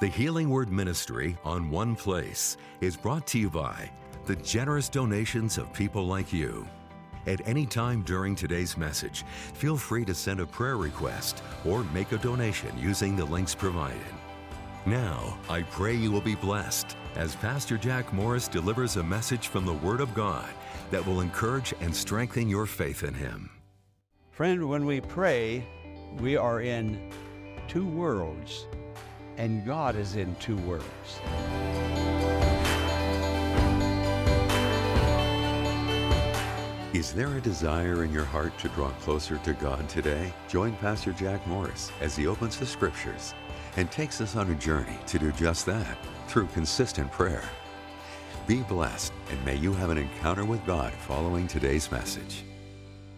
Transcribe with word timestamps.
The 0.00 0.08
Healing 0.08 0.50
Word 0.50 0.72
Ministry 0.72 1.36
on 1.44 1.70
One 1.70 1.94
Place 1.94 2.56
is 2.80 2.96
brought 2.96 3.28
to 3.28 3.38
you 3.38 3.48
by 3.48 3.88
the 4.26 4.34
generous 4.34 4.88
donations 4.88 5.56
of 5.56 5.72
people 5.72 6.04
like 6.04 6.32
you. 6.32 6.66
At 7.28 7.46
any 7.46 7.64
time 7.64 8.02
during 8.02 8.34
today's 8.34 8.76
message, 8.76 9.24
feel 9.54 9.76
free 9.76 10.04
to 10.06 10.12
send 10.12 10.40
a 10.40 10.46
prayer 10.46 10.76
request 10.76 11.44
or 11.64 11.84
make 11.84 12.10
a 12.10 12.18
donation 12.18 12.76
using 12.76 13.14
the 13.14 13.24
links 13.24 13.54
provided. 13.54 14.00
Now, 14.84 15.38
I 15.48 15.62
pray 15.62 15.94
you 15.94 16.10
will 16.10 16.20
be 16.20 16.34
blessed 16.34 16.96
as 17.14 17.36
Pastor 17.36 17.78
Jack 17.78 18.12
Morris 18.12 18.48
delivers 18.48 18.96
a 18.96 19.02
message 19.02 19.46
from 19.46 19.64
the 19.64 19.74
Word 19.74 20.00
of 20.00 20.12
God 20.12 20.48
that 20.90 21.06
will 21.06 21.20
encourage 21.20 21.72
and 21.80 21.94
strengthen 21.94 22.48
your 22.48 22.66
faith 22.66 23.04
in 23.04 23.14
Him. 23.14 23.48
Friend, 24.32 24.68
when 24.68 24.86
we 24.86 25.00
pray, 25.00 25.64
we 26.18 26.36
are 26.36 26.62
in 26.62 27.12
two 27.68 27.86
worlds, 27.86 28.66
and 29.36 29.64
God 29.64 29.96
is 29.96 30.16
in 30.16 30.34
two 30.36 30.56
words. 30.58 30.84
Is 36.94 37.12
there 37.12 37.36
a 37.36 37.40
desire 37.40 38.04
in 38.04 38.12
your 38.12 38.24
heart 38.24 38.56
to 38.60 38.68
draw 38.68 38.90
closer 39.00 39.38
to 39.38 39.52
God 39.54 39.88
today? 39.88 40.32
Join 40.48 40.76
Pastor 40.76 41.12
Jack 41.12 41.44
Morris 41.46 41.90
as 42.00 42.14
he 42.14 42.28
opens 42.28 42.56
the 42.56 42.66
scriptures 42.66 43.34
and 43.76 43.90
takes 43.90 44.20
us 44.20 44.36
on 44.36 44.48
a 44.52 44.54
journey 44.54 44.96
to 45.08 45.18
do 45.18 45.32
just 45.32 45.66
that 45.66 45.98
through 46.28 46.46
consistent 46.46 47.10
prayer. 47.10 47.42
Be 48.46 48.62
blessed 48.62 49.12
and 49.30 49.44
may 49.44 49.56
you 49.56 49.72
have 49.72 49.90
an 49.90 49.98
encounter 49.98 50.44
with 50.44 50.64
God 50.66 50.92
following 50.92 51.48
today's 51.48 51.90
message. 51.90 52.44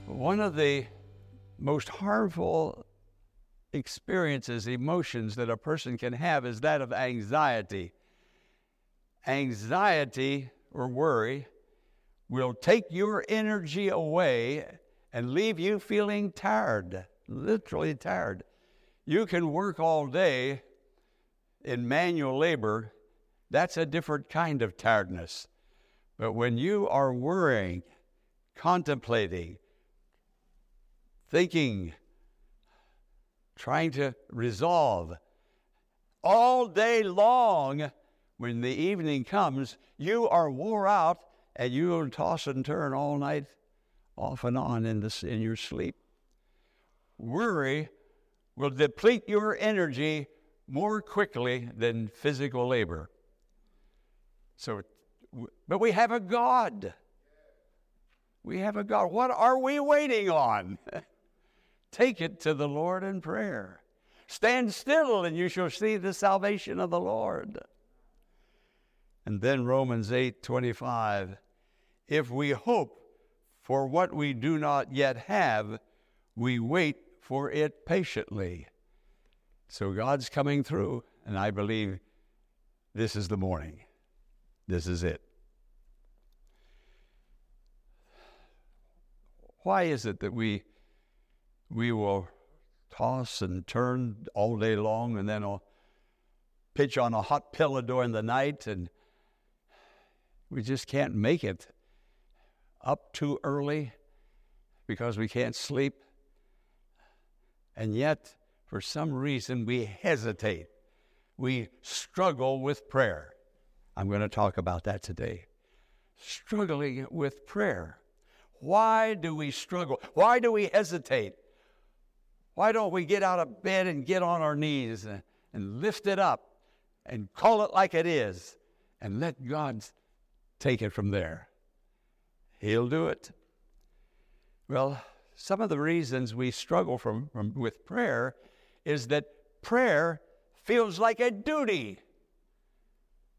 One 0.07 0.41
of 0.41 0.57
the 0.57 0.87
most 1.59 1.91
harmful 1.91 2.86
experiences, 3.77 4.67
emotions 4.67 5.37
that 5.37 5.51
a 5.51 5.57
person 5.57 5.97
can 5.97 6.13
have 6.15 6.45
is 6.45 6.61
that 6.63 6.81
of 6.81 6.93
anxiety. 6.93 7.93
Anxiety 9.27 10.51
or 10.73 10.89
worry 10.89 11.47
will 12.29 12.55
take 12.55 12.85
your 12.91 13.25
energy 13.29 13.89
away 13.89 14.67
and 15.13 15.33
leave 15.33 15.59
you 15.59 15.79
feeling 15.79 16.33
tired, 16.33 17.07
literally 17.29 17.95
tired. 17.95 18.43
You 19.05 19.27
can 19.27 19.53
work 19.53 19.79
all 19.79 20.07
day 20.07 20.63
in 21.65 21.87
manual 21.87 22.39
labor, 22.39 22.93
that's 23.51 23.77
a 23.77 23.87
different 23.87 24.29
kind 24.29 24.63
of 24.63 24.77
tiredness. 24.77 25.49
But 26.19 26.33
when 26.33 26.59
you 26.59 26.89
are 26.89 27.13
worrying, 27.13 27.83
contemplating, 28.55 29.59
thinking, 31.29 31.93
trying 33.57 33.91
to 33.93 34.15
resolve, 34.31 35.15
all 36.23 36.67
day 36.67 37.03
long, 37.03 37.91
when 38.37 38.61
the 38.61 38.69
evening 38.69 39.25
comes, 39.25 39.77
you 39.97 40.29
are 40.29 40.51
wore 40.51 40.87
out 40.87 41.19
and 41.55 41.73
you 41.73 41.89
will 41.89 42.11
toss 42.11 42.47
and 42.47 42.65
turn 42.65 42.93
all 42.93 43.17
night 43.17 43.47
off 44.17 44.45
and 44.45 44.59
on 44.59 44.85
in, 44.85 45.01
this, 45.01 45.23
in 45.23 45.41
your 45.41 45.57
sleep. 45.57 45.97
Worry 47.19 47.89
will 48.57 48.71
deplete 48.71 49.29
your 49.29 49.57
energy 49.59 50.27
more 50.69 51.01
quickly 51.01 51.69
than 51.77 52.09
physical 52.09 52.67
labor. 52.67 53.11
So, 54.57 54.83
but 55.69 55.79
we 55.79 55.93
have 55.93 56.11
a 56.11 56.21
God. 56.21 56.95
We 58.43 58.61
have 58.61 58.77
a 58.77 58.85
God. 58.85 59.13
What 59.13 59.31
are 59.31 59.59
we 59.59 59.79
waiting 59.79 60.31
on? 60.31 60.79
Take 61.91 62.21
it 62.21 62.41
to 62.41 62.55
the 62.55 62.69
Lord 62.69 63.03
in 63.05 63.21
prayer. 63.21 63.81
Stand 64.27 64.75
still, 64.75 65.25
and 65.25 65.37
you 65.37 65.49
shall 65.49 65.71
see 65.71 65.97
the 65.97 66.13
salvation 66.13 66.81
of 66.81 66.91
the 66.91 67.01
Lord. 67.01 67.59
And 69.25 69.41
then 69.41 69.65
Romans 69.65 70.13
8 70.13 70.43
25 70.43 71.37
if 72.09 72.31
we 72.31 72.51
hope 72.51 73.01
for 73.63 73.87
what 73.87 74.15
we 74.15 74.33
do 74.33 74.59
not 74.59 74.93
yet 74.93 75.17
have, 75.17 75.81
we 76.37 76.59
wait 76.59 76.97
for 77.21 77.51
it 77.51 77.85
patiently. 77.85 78.69
So 79.69 79.93
God's 79.93 80.29
coming 80.29 80.63
through, 80.63 81.03
and 81.25 81.37
I 81.37 81.51
believe 81.51 81.99
this 82.95 83.17
is 83.17 83.27
the 83.27 83.37
morning. 83.37 83.81
This 84.69 84.87
is 84.87 85.03
it. 85.03 85.21
Why 89.63 89.85
is 89.85 90.07
it 90.07 90.21
that 90.21 90.33
we 90.33 90.63
we 91.71 91.93
will 91.93 92.29
toss 92.91 93.43
and 93.43 93.67
turn 93.67 94.27
all 94.35 94.57
day 94.57 94.77
long 94.77 95.19
and 95.19 95.29
then 95.29 95.43
I'll 95.43 95.63
pitch 96.75 96.97
on 96.99 97.15
a 97.15 97.23
hot 97.23 97.53
pillow 97.53 97.81
during 97.81 98.13
the 98.13 98.23
night 98.23 98.67
and 98.67 98.89
we 100.51 100.63
just 100.63 100.87
can't 100.87 101.15
make 101.15 101.43
it 101.43 101.69
up 102.83 103.13
too 103.13 103.39
early 103.43 103.93
because 104.87 105.19
we 105.19 105.29
can't 105.29 105.57
sleep. 105.57 105.95
And 107.77 107.95
yet, 107.95 108.35
for 108.65 108.81
some 108.81 109.13
reason, 109.13 109.67
we 109.67 109.85
hesitate. 109.85 110.69
We 111.37 111.69
struggle 111.83 112.61
with 112.63 112.89
prayer. 112.89 113.33
I'm 113.97 114.09
going 114.09 114.21
to 114.21 114.29
talk 114.29 114.57
about 114.57 114.85
that 114.85 115.03
today. 115.03 115.47
Struggling 116.17 117.07
with 117.11 117.47
prayer. 117.47 117.99
Why 118.61 119.15
do 119.15 119.35
we 119.35 119.51
struggle? 119.51 120.01
Why 120.15 120.39
do 120.39 120.53
we 120.53 120.71
hesitate? 120.73 121.35
Why 122.57 122.73
don't 122.73 122.91
we 122.91 123.05
get 123.05 123.23
out 123.23 123.39
of 123.39 123.63
bed 123.63 123.87
and 123.87 124.05
get 124.05 124.23
on 124.23 124.41
our 124.41 124.57
knees 124.57 125.05
and, 125.05 125.23
and 125.53 125.83
lift 125.83 126.07
it 126.07 126.19
up 126.19 126.41
and 127.05 127.29
call 127.35 127.63
it 127.63 127.73
like 127.75 127.93
it 127.93 128.07
is 128.07 128.57
and 128.99 129.21
let 129.21 129.47
God 129.47 129.85
take 130.59 130.81
it 130.81 130.91
from 130.91 131.11
there? 131.11 131.49
He'll 132.59 132.89
do 132.89 133.09
it. 133.09 133.31
Well, 134.71 134.99
some 135.35 135.61
of 135.61 135.69
the 135.69 135.79
reasons 135.79 136.35
we 136.35 136.51
struggle 136.51 136.97
from, 136.97 137.29
from, 137.29 137.53
with 137.53 137.85
prayer 137.85 138.35
is 138.87 139.09
that 139.09 139.27
prayer 139.61 140.23
feels 140.65 140.99
like 140.99 141.21
a 141.21 141.31
duty. 141.31 141.99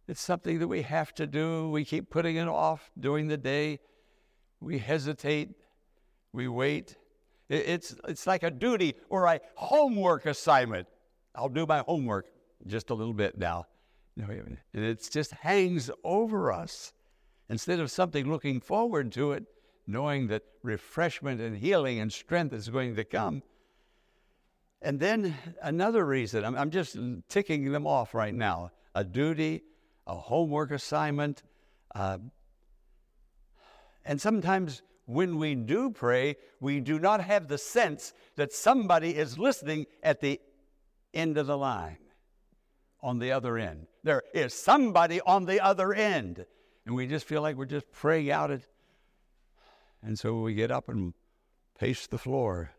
It's 0.07 0.21
something 0.21 0.59
that 0.59 0.67
we 0.67 0.83
have 0.83 1.11
to 1.15 1.25
do. 1.25 1.71
We 1.71 1.85
keep 1.85 2.11
putting 2.11 2.35
it 2.35 2.47
off 2.47 2.91
during 2.99 3.29
the 3.29 3.37
day. 3.37 3.79
We 4.59 4.77
hesitate. 4.77 5.55
We 6.31 6.47
wait. 6.47 6.97
It's, 7.49 7.95
it's 8.07 8.27
like 8.27 8.43
a 8.43 8.51
duty 8.51 8.95
or 9.09 9.25
a 9.25 9.39
homework 9.55 10.25
assignment. 10.25 10.87
I'll 11.35 11.49
do 11.49 11.65
my 11.65 11.79
homework 11.79 12.27
just 12.65 12.89
a 12.89 12.93
little 12.93 13.13
bit 13.13 13.37
now. 13.37 13.65
And 14.17 14.57
it 14.73 15.07
just 15.11 15.31
hangs 15.31 15.89
over 16.03 16.51
us 16.51 16.93
instead 17.49 17.79
of 17.79 17.91
something 17.91 18.29
looking 18.29 18.59
forward 18.59 19.11
to 19.13 19.31
it, 19.33 19.45
knowing 19.85 20.27
that 20.27 20.43
refreshment 20.63 21.39
and 21.39 21.55
healing 21.55 21.99
and 21.99 22.11
strength 22.11 22.53
is 22.53 22.67
going 22.67 22.95
to 22.95 23.03
come. 23.03 23.43
And 24.81 24.99
then 24.99 25.35
another 25.61 26.05
reason, 26.05 26.43
I'm, 26.43 26.55
I'm 26.55 26.71
just 26.71 26.97
ticking 27.29 27.71
them 27.71 27.87
off 27.87 28.13
right 28.13 28.33
now 28.33 28.71
a 28.93 29.03
duty, 29.03 29.63
a 30.07 30.15
homework 30.15 30.71
assignment. 30.71 31.43
Uh, 31.93 32.17
and 34.03 34.19
sometimes 34.19 34.81
when 35.07 35.39
we 35.39 35.55
do 35.55 35.89
pray, 35.89 36.35
we 36.59 36.79
do 36.79 36.99
not 36.99 37.21
have 37.21 37.47
the 37.47 37.57
sense 37.57 38.13
that 38.35 38.53
somebody 38.53 39.15
is 39.15 39.39
listening 39.39 39.87
at 40.03 40.21
the 40.21 40.39
end 41.13 41.39
of 41.39 41.47
the 41.47 41.57
line, 41.57 41.97
on 43.01 43.17
the 43.17 43.31
other 43.31 43.57
end. 43.57 43.87
There 44.03 44.21
is 44.33 44.53
somebody 44.53 45.19
on 45.21 45.45
the 45.45 45.59
other 45.59 45.93
end 45.93 46.45
and 46.87 46.95
we 46.95 47.05
just 47.05 47.25
feel 47.25 47.41
like 47.41 47.57
we're 47.57 47.65
just 47.65 47.91
praying 47.91 48.31
out 48.31 48.49
it. 48.49 48.65
And 50.01 50.17
so 50.17 50.39
we 50.39 50.53
get 50.53 50.71
up 50.71 50.87
and 50.87 51.13
pace 51.77 52.07
the 52.07 52.17
floor. 52.17 52.71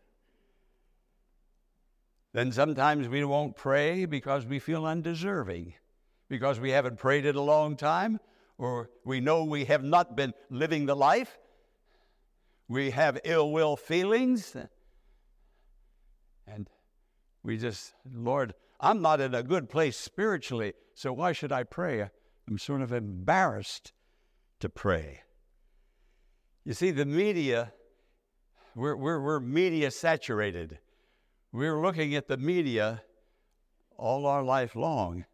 Then 2.33 2.51
sometimes 2.51 3.07
we 3.07 3.23
won't 3.23 3.55
pray 3.55 4.05
because 4.05 4.47
we 4.47 4.57
feel 4.57 4.87
undeserving, 4.87 5.75
because 6.27 6.59
we 6.59 6.71
haven't 6.71 6.97
prayed 6.97 7.27
it 7.27 7.35
a 7.35 7.41
long 7.41 7.77
time, 7.77 8.19
or 8.57 8.89
we 9.05 9.19
know 9.19 9.43
we 9.43 9.65
have 9.65 9.83
not 9.83 10.15
been 10.15 10.33
living 10.49 10.87
the 10.87 10.95
life. 10.95 11.37
We 12.69 12.91
have 12.91 13.19
ill 13.25 13.51
will 13.51 13.75
feelings. 13.75 14.55
And 16.47 16.69
we 17.43 17.57
just, 17.57 17.93
Lord, 18.13 18.53
I'm 18.79 19.01
not 19.01 19.19
in 19.19 19.33
a 19.33 19.43
good 19.43 19.69
place 19.69 19.97
spiritually, 19.97 20.73
so 20.93 21.11
why 21.11 21.33
should 21.33 21.51
I 21.51 21.63
pray? 21.63 22.09
I'm 22.47 22.59
sort 22.59 22.81
of 22.81 22.93
embarrassed 22.93 23.91
to 24.59 24.69
pray. 24.69 25.21
You 26.63 26.73
see, 26.73 26.91
the 26.91 27.05
media, 27.05 27.73
we're, 28.75 28.95
we're, 28.95 29.19
we're 29.19 29.39
media 29.39 29.89
saturated. 29.89 30.77
We're 31.51 31.81
looking 31.81 32.13
at 32.13 32.27
the 32.27 32.37
media 32.37 33.01
all 33.97 34.27
our 34.27 34.43
life 34.43 34.75
long, 34.75 35.25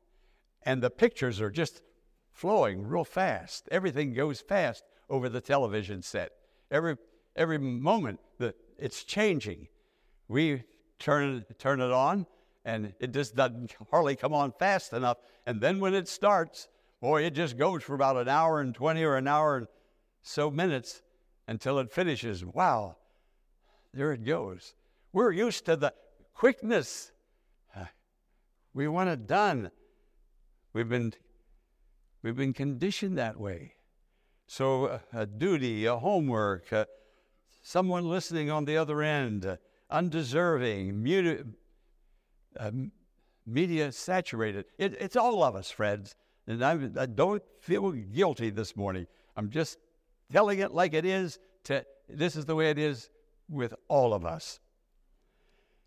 and 0.64 0.82
the 0.82 0.90
pictures 0.90 1.42
are 1.42 1.52
just 1.52 1.82
flowing 2.32 2.88
real 2.88 3.04
fast. 3.04 3.68
Everything 3.72 4.14
goes 4.14 4.40
fast 4.40 4.86
over 5.10 5.28
the 5.28 5.42
television 5.42 6.02
set. 6.02 6.32
Every, 6.72 6.96
every 7.36 7.58
moment, 7.58 8.20
that 8.40 8.56
it's 8.78 9.04
changing. 9.04 9.68
We 10.28 10.64
turn, 11.00 11.46
turn 11.60 11.82
it 11.82 11.92
on, 11.92 12.26
and 12.64 12.94
it 13.00 13.14
just 13.14 13.36
doesn't 13.36 13.76
hardly 13.92 14.16
come 14.16 14.34
on 14.34 14.54
fast 14.58 14.94
enough. 14.94 15.18
And 15.46 15.62
then 15.62 15.80
when 15.80 15.94
it 15.94 16.08
starts, 16.08 16.68
boy, 17.02 17.24
it 17.24 17.34
just 17.34 17.58
goes 17.58 17.84
for 17.84 17.94
about 17.94 18.18
an 18.18 18.28
hour 18.28 18.62
and 18.62 18.74
20 18.74 19.04
or 19.04 19.18
an 19.18 19.28
hour 19.28 19.58
and 19.58 19.68
so 20.22 20.50
minutes 20.50 21.02
until 21.48 21.80
it 21.80 21.92
finishes. 21.92 22.44
Wow, 22.44 22.98
there 23.94 24.12
it 24.12 24.24
goes. 24.24 24.74
We're 25.14 25.32
used 25.32 25.66
to 25.66 25.76
the 25.76 25.94
quickness. 26.34 27.12
We 28.76 28.90
want 28.90 29.10
it 29.10 29.26
done. 29.26 29.72
We've 30.74 30.90
been, 30.90 31.14
we've 32.22 32.36
been 32.36 32.52
conditioned 32.52 33.18
that 33.18 33.40
way. 33.40 33.76
So, 34.48 34.86
uh, 34.86 35.00
a 35.14 35.26
duty, 35.26 35.86
a 35.86 35.96
homework, 35.96 36.74
uh, 36.74 36.86
someone 37.66 38.08
listening 38.08 38.52
on 38.52 38.64
the 38.66 38.78
other 38.78 39.02
end, 39.02 39.44
uh, 39.44 39.58
undeserving, 39.90 41.04
uh, 42.60 42.72
media 43.48 43.92
saturated. 43.92 44.66
It, 44.78 44.96
it's 45.00 45.16
all 45.16 45.44
of 45.44 45.56
us, 45.56 45.72
friends. 45.72 46.16
And 46.46 46.64
I'm, 46.64 46.94
I 46.98 47.08
don't 47.08 47.42
feel 47.60 47.92
guilty 47.92 48.52
this 48.52 48.76
morning. 48.76 49.08
I'm 49.36 49.50
just 49.50 49.80
telling 50.32 50.60
it 50.60 50.74
like 50.74 50.94
it 50.94 51.06
is. 51.06 51.40
To, 51.66 51.84
this 52.08 52.36
is 52.36 52.46
the 52.46 52.54
way 52.54 52.70
it 52.70 52.78
is 52.78 53.10
with 53.50 53.74
all 53.88 54.14
of 54.14 54.26
us. 54.26 54.60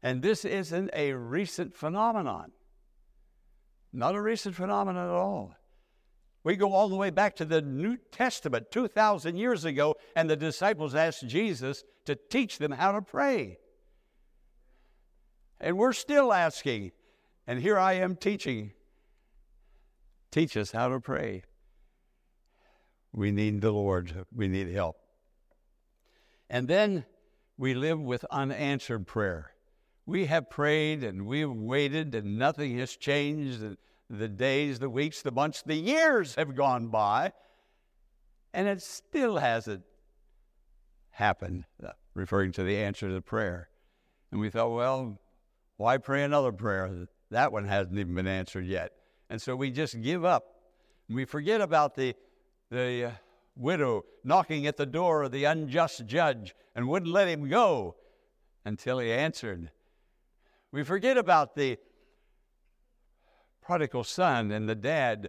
And 0.02 0.20
this 0.20 0.44
isn't 0.44 0.90
a 0.92 1.12
recent 1.12 1.76
phenomenon. 1.76 2.50
Not 3.92 4.16
a 4.16 4.20
recent 4.20 4.56
phenomenon 4.56 5.08
at 5.08 5.14
all. 5.14 5.54
We 6.44 6.56
go 6.56 6.72
all 6.72 6.88
the 6.88 6.96
way 6.96 7.10
back 7.10 7.36
to 7.36 7.44
the 7.44 7.60
New 7.60 7.96
Testament 8.10 8.70
2,000 8.70 9.36
years 9.36 9.64
ago, 9.64 9.96
and 10.14 10.30
the 10.30 10.36
disciples 10.36 10.94
asked 10.94 11.26
Jesus 11.26 11.84
to 12.04 12.14
teach 12.14 12.58
them 12.58 12.72
how 12.72 12.92
to 12.92 13.02
pray. 13.02 13.58
And 15.60 15.76
we're 15.76 15.92
still 15.92 16.32
asking. 16.32 16.92
And 17.46 17.60
here 17.60 17.78
I 17.78 17.94
am 17.94 18.14
teaching. 18.16 18.72
Teach 20.30 20.56
us 20.56 20.70
how 20.70 20.88
to 20.88 21.00
pray. 21.00 21.42
We 23.12 23.32
need 23.32 23.60
the 23.60 23.72
Lord, 23.72 24.26
we 24.34 24.48
need 24.48 24.68
help. 24.68 24.96
And 26.50 26.68
then 26.68 27.04
we 27.56 27.74
live 27.74 27.98
with 27.98 28.24
unanswered 28.30 29.06
prayer. 29.06 29.52
We 30.06 30.26
have 30.26 30.48
prayed 30.48 31.02
and 31.02 31.26
we've 31.26 31.50
waited, 31.50 32.14
and 32.14 32.38
nothing 32.38 32.78
has 32.78 32.96
changed. 32.96 33.62
And 33.62 33.76
the 34.10 34.28
days, 34.28 34.78
the 34.78 34.90
weeks, 34.90 35.22
the 35.22 35.30
months, 35.30 35.62
the 35.62 35.74
years 35.74 36.34
have 36.36 36.54
gone 36.54 36.88
by, 36.88 37.32
and 38.54 38.66
it 38.66 38.82
still 38.82 39.36
hasn't 39.36 39.82
happened, 41.10 41.64
uh, 41.84 41.90
referring 42.14 42.52
to 42.52 42.62
the 42.62 42.76
answer 42.76 43.08
to 43.08 43.14
the 43.14 43.20
prayer. 43.20 43.68
And 44.30 44.40
we 44.40 44.50
thought, 44.50 44.74
well, 44.74 45.18
why 45.76 45.98
pray 45.98 46.22
another 46.22 46.52
prayer? 46.52 47.06
That 47.30 47.52
one 47.52 47.66
hasn't 47.66 47.98
even 47.98 48.14
been 48.14 48.26
answered 48.26 48.66
yet. 48.66 48.92
And 49.30 49.40
so 49.40 49.54
we 49.54 49.70
just 49.70 50.00
give 50.00 50.24
up. 50.24 50.44
We 51.08 51.24
forget 51.24 51.60
about 51.60 51.94
the, 51.94 52.14
the 52.70 53.04
uh, 53.04 53.10
widow 53.56 54.04
knocking 54.24 54.66
at 54.66 54.76
the 54.76 54.86
door 54.86 55.24
of 55.24 55.32
the 55.32 55.44
unjust 55.44 56.06
judge 56.06 56.54
and 56.74 56.88
wouldn't 56.88 57.12
let 57.12 57.28
him 57.28 57.48
go 57.48 57.96
until 58.64 58.98
he 58.98 59.12
answered. 59.12 59.70
We 60.72 60.84
forget 60.84 61.16
about 61.16 61.54
the 61.54 61.78
prodigal 63.68 64.02
son 64.02 64.50
and 64.50 64.66
the 64.66 64.74
dad 64.74 65.28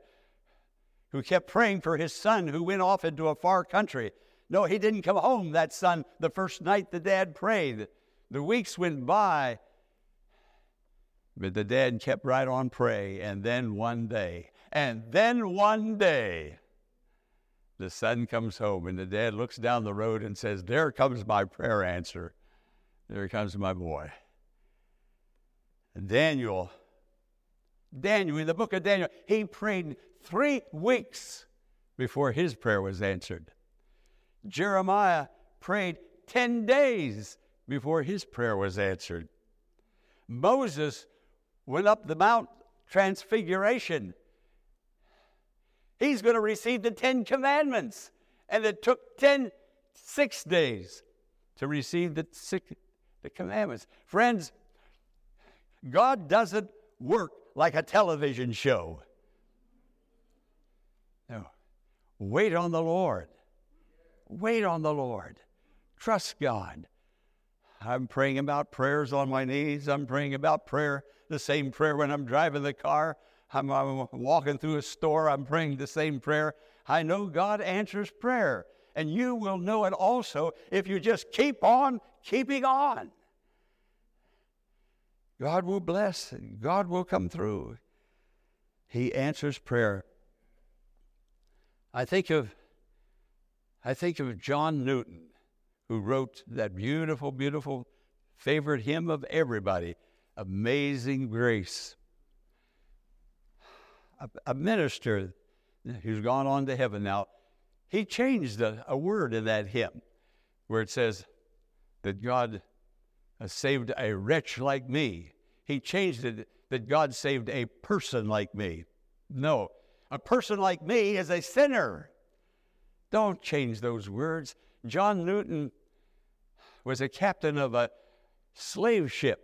who 1.10 1.22
kept 1.22 1.46
praying 1.46 1.82
for 1.82 1.98
his 1.98 2.14
son 2.14 2.48
who 2.48 2.64
went 2.64 2.82
off 2.82 3.04
into 3.04 3.28
a 3.28 3.36
far 3.36 3.66
country. 3.66 4.12
No, 4.50 4.64
he 4.64 4.80
didn't 4.80 5.02
come 5.02 5.18
home, 5.18 5.52
that 5.52 5.74
son, 5.74 6.06
the 6.22 6.30
first 6.30 6.62
night 6.62 6.90
the 6.90 7.02
dad 7.02 7.36
prayed. 7.36 7.90
The 8.32 8.42
weeks 8.42 8.78
went 8.78 9.06
by, 9.06 9.60
but 11.36 11.54
the 11.54 11.66
dad 11.66 12.00
kept 12.00 12.24
right 12.24 12.48
on 12.48 12.70
praying. 12.70 13.20
And 13.20 13.44
then 13.44 13.76
one 13.76 14.08
day, 14.08 14.52
and 14.72 15.04
then 15.10 15.54
one 15.54 15.98
day, 15.98 16.60
the 17.78 17.90
son 17.90 18.26
comes 18.26 18.58
home, 18.58 18.88
and 18.88 18.98
the 18.98 19.06
dad 19.06 19.34
looks 19.34 19.58
down 19.58 19.84
the 19.84 19.94
road 19.94 20.24
and 20.24 20.38
says, 20.38 20.64
There 20.64 20.94
comes 20.94 21.28
my 21.28 21.44
prayer 21.44 21.84
answer. 21.84 22.34
There 23.10 23.28
comes 23.28 23.58
my 23.58 23.74
boy. 23.74 24.14
And 25.94 26.08
Daniel 26.08 26.72
Daniel, 27.98 28.38
in 28.38 28.48
the 28.48 28.54
book 28.54 28.74
of 28.74 28.84
Daniel, 28.84 29.10
he 29.26 29.46
prayed 29.46 29.96
three 30.22 30.62
weeks 30.72 31.46
before 31.98 32.32
his 32.32 32.56
prayer 32.56 32.82
was 32.82 33.02
answered. 33.02 33.52
Jeremiah 34.48 35.28
prayed 35.60 35.98
10 36.28 36.66
days 36.66 37.38
before 37.68 38.04
his 38.04 38.26
prayer 38.26 38.56
was 38.56 38.78
answered. 38.78 39.28
Moses 40.28 41.08
went 41.66 41.88
up 41.88 42.08
the 42.08 42.16
Mount 42.16 42.50
Transfiguration. 42.90 44.14
He's 45.98 46.22
going 46.22 46.36
to 46.36 46.42
receive 46.42 46.82
the 46.82 46.92
Ten 46.92 47.26
Commandments. 47.26 48.12
And 48.48 48.66
it 48.66 48.82
took 48.82 49.18
10, 49.18 49.52
six 49.94 50.44
days 50.44 51.04
to 51.58 51.68
receive 51.68 52.16
the, 52.16 52.26
six, 52.32 52.72
the 53.22 53.30
commandments. 53.30 53.86
Friends, 54.06 54.52
God 55.90 56.28
doesn't 56.28 56.70
work 57.00 57.32
like 57.60 57.76
a 57.76 57.84
television 57.84 58.54
show. 58.54 59.02
No. 61.30 61.46
Wait 62.18 62.56
on 62.56 62.72
the 62.72 62.82
Lord. 62.82 63.28
Wait 64.30 64.64
on 64.64 64.82
the 64.82 64.94
Lord. 64.94 65.42
Trust 66.00 66.40
God. 66.40 66.88
I'm 67.82 68.08
praying 68.08 68.38
about 68.38 68.72
prayers 68.72 69.12
on 69.12 69.28
my 69.28 69.44
knees. 69.44 69.90
I'm 69.90 70.06
praying 70.06 70.36
about 70.36 70.68
prayer, 70.68 71.04
the 71.28 71.38
same 71.38 71.70
prayer 71.70 71.98
when 71.98 72.12
I'm 72.12 72.24
driving 72.24 72.64
the 72.64 72.74
car. 72.74 73.18
I'm, 73.52 73.70
I'm, 73.70 74.08
walking 74.14 74.58
through 74.58 74.78
a 74.78 74.82
store. 74.82 75.30
I'm 75.30 75.44
praying 75.44 75.76
the 75.76 75.88
same 75.88 76.22
prayer. 76.22 76.54
I 76.88 77.04
know 77.04 77.26
God 77.26 77.60
answers 77.60 78.10
prayer. 78.10 78.68
And 78.96 79.14
you 79.14 79.36
will 79.36 79.58
know 79.58 79.84
it 79.84 79.92
also 79.92 80.52
if 80.72 80.88
you 80.88 80.98
just 80.98 81.30
keep 81.34 81.62
on 81.62 82.00
keeping 82.24 82.64
on. 82.64 83.12
God 85.40 85.66
will 85.66 85.80
bless 85.80 86.32
and 86.32 86.60
God 86.60 86.88
will 86.88 87.06
come 87.06 87.30
through. 87.30 87.78
He 88.88 89.14
answers 89.14 89.58
prayer. 89.58 90.04
I 91.94 92.06
think 92.06 92.30
of 92.30 92.54
I 93.84 93.94
think 93.94 94.20
of 94.20 94.38
John 94.38 94.84
Newton, 94.84 95.30
who 95.88 96.00
wrote 96.00 96.44
that 96.48 96.76
beautiful, 96.76 97.32
beautiful 97.32 97.88
favorite 98.36 98.82
hymn 98.82 99.10
of 99.10 99.24
everybody, 99.30 99.96
Amazing 100.36 101.30
Grace. 101.30 101.96
A, 104.20 104.30
a 104.48 104.54
minister 104.54 105.34
who's 106.04 106.20
gone 106.20 106.46
on 106.46 106.66
to 106.66 106.76
heaven 106.76 107.04
now, 107.04 107.28
he 107.88 108.04
changed 108.04 108.60
a, 108.60 108.84
a 108.86 108.98
word 108.98 109.34
in 109.34 109.46
that 109.46 109.68
hymn 109.68 110.02
where 110.68 110.82
it 110.82 110.90
says 110.90 111.26
that 112.02 112.22
God 112.22 112.62
saved 113.48 113.92
a 113.98 114.14
wretch 114.14 114.58
like 114.58 114.90
me. 114.90 115.32
He 115.66 115.80
changed 115.80 116.26
it 116.26 116.48
that 116.70 116.88
God 116.88 117.16
saved 117.16 117.50
a 117.50 117.66
person 117.66 118.28
like 118.28 118.54
me. 118.54 118.86
No, 119.30 119.70
a 120.12 120.20
person 120.20 120.60
like 120.60 120.82
me 120.82 121.18
is 121.18 121.30
a 121.30 121.42
sinner. 121.42 122.10
Don't 123.12 123.42
change 123.42 123.82
those 123.82 124.10
words. 124.10 124.56
John 124.86 125.26
Newton 125.26 125.72
was 126.84 127.02
a 127.02 127.10
captain 127.10 127.58
of 127.58 127.74
a 127.74 127.90
slave 128.54 129.12
ship 129.12 129.40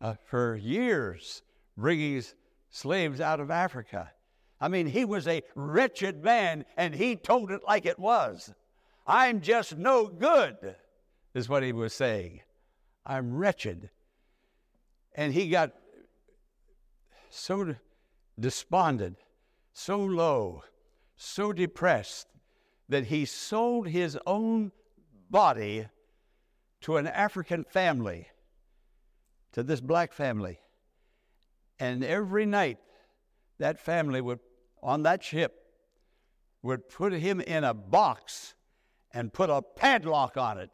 uh, 0.00 0.14
for 0.24 0.56
years, 0.56 1.42
bringing 1.76 2.22
slaves 2.70 3.20
out 3.20 3.40
of 3.40 3.50
Africa. 3.50 4.12
I 4.60 4.68
mean, 4.68 4.86
he 4.86 5.04
was 5.04 5.26
a 5.26 5.42
wretched 5.54 6.22
man, 6.22 6.64
and 6.76 6.94
he 6.94 7.16
told 7.16 7.50
it 7.50 7.62
like 7.66 7.86
it 7.86 7.98
was. 7.98 8.52
I'm 9.06 9.40
just 9.40 9.76
no 9.76 10.06
good, 10.06 10.76
is 11.34 11.48
what 11.48 11.62
he 11.62 11.72
was 11.72 11.92
saying. 11.92 12.40
I'm 13.10 13.34
wretched. 13.34 13.90
And 15.16 15.34
he 15.34 15.48
got 15.48 15.72
so 17.28 17.74
despondent, 18.38 19.16
so 19.72 19.98
low, 19.98 20.62
so 21.16 21.52
depressed 21.52 22.28
that 22.88 23.06
he 23.06 23.24
sold 23.24 23.88
his 23.88 24.16
own 24.26 24.70
body 25.28 25.88
to 26.82 26.98
an 26.98 27.08
African 27.08 27.64
family, 27.64 28.28
to 29.52 29.64
this 29.64 29.80
black 29.80 30.12
family. 30.12 30.60
And 31.80 32.04
every 32.04 32.46
night, 32.46 32.78
that 33.58 33.80
family 33.80 34.20
would, 34.20 34.38
on 34.84 35.02
that 35.02 35.24
ship, 35.24 35.64
would 36.62 36.88
put 36.88 37.12
him 37.12 37.40
in 37.40 37.64
a 37.64 37.74
box 37.74 38.54
and 39.12 39.32
put 39.32 39.50
a 39.50 39.62
padlock 39.62 40.36
on 40.36 40.58
it. 40.58 40.70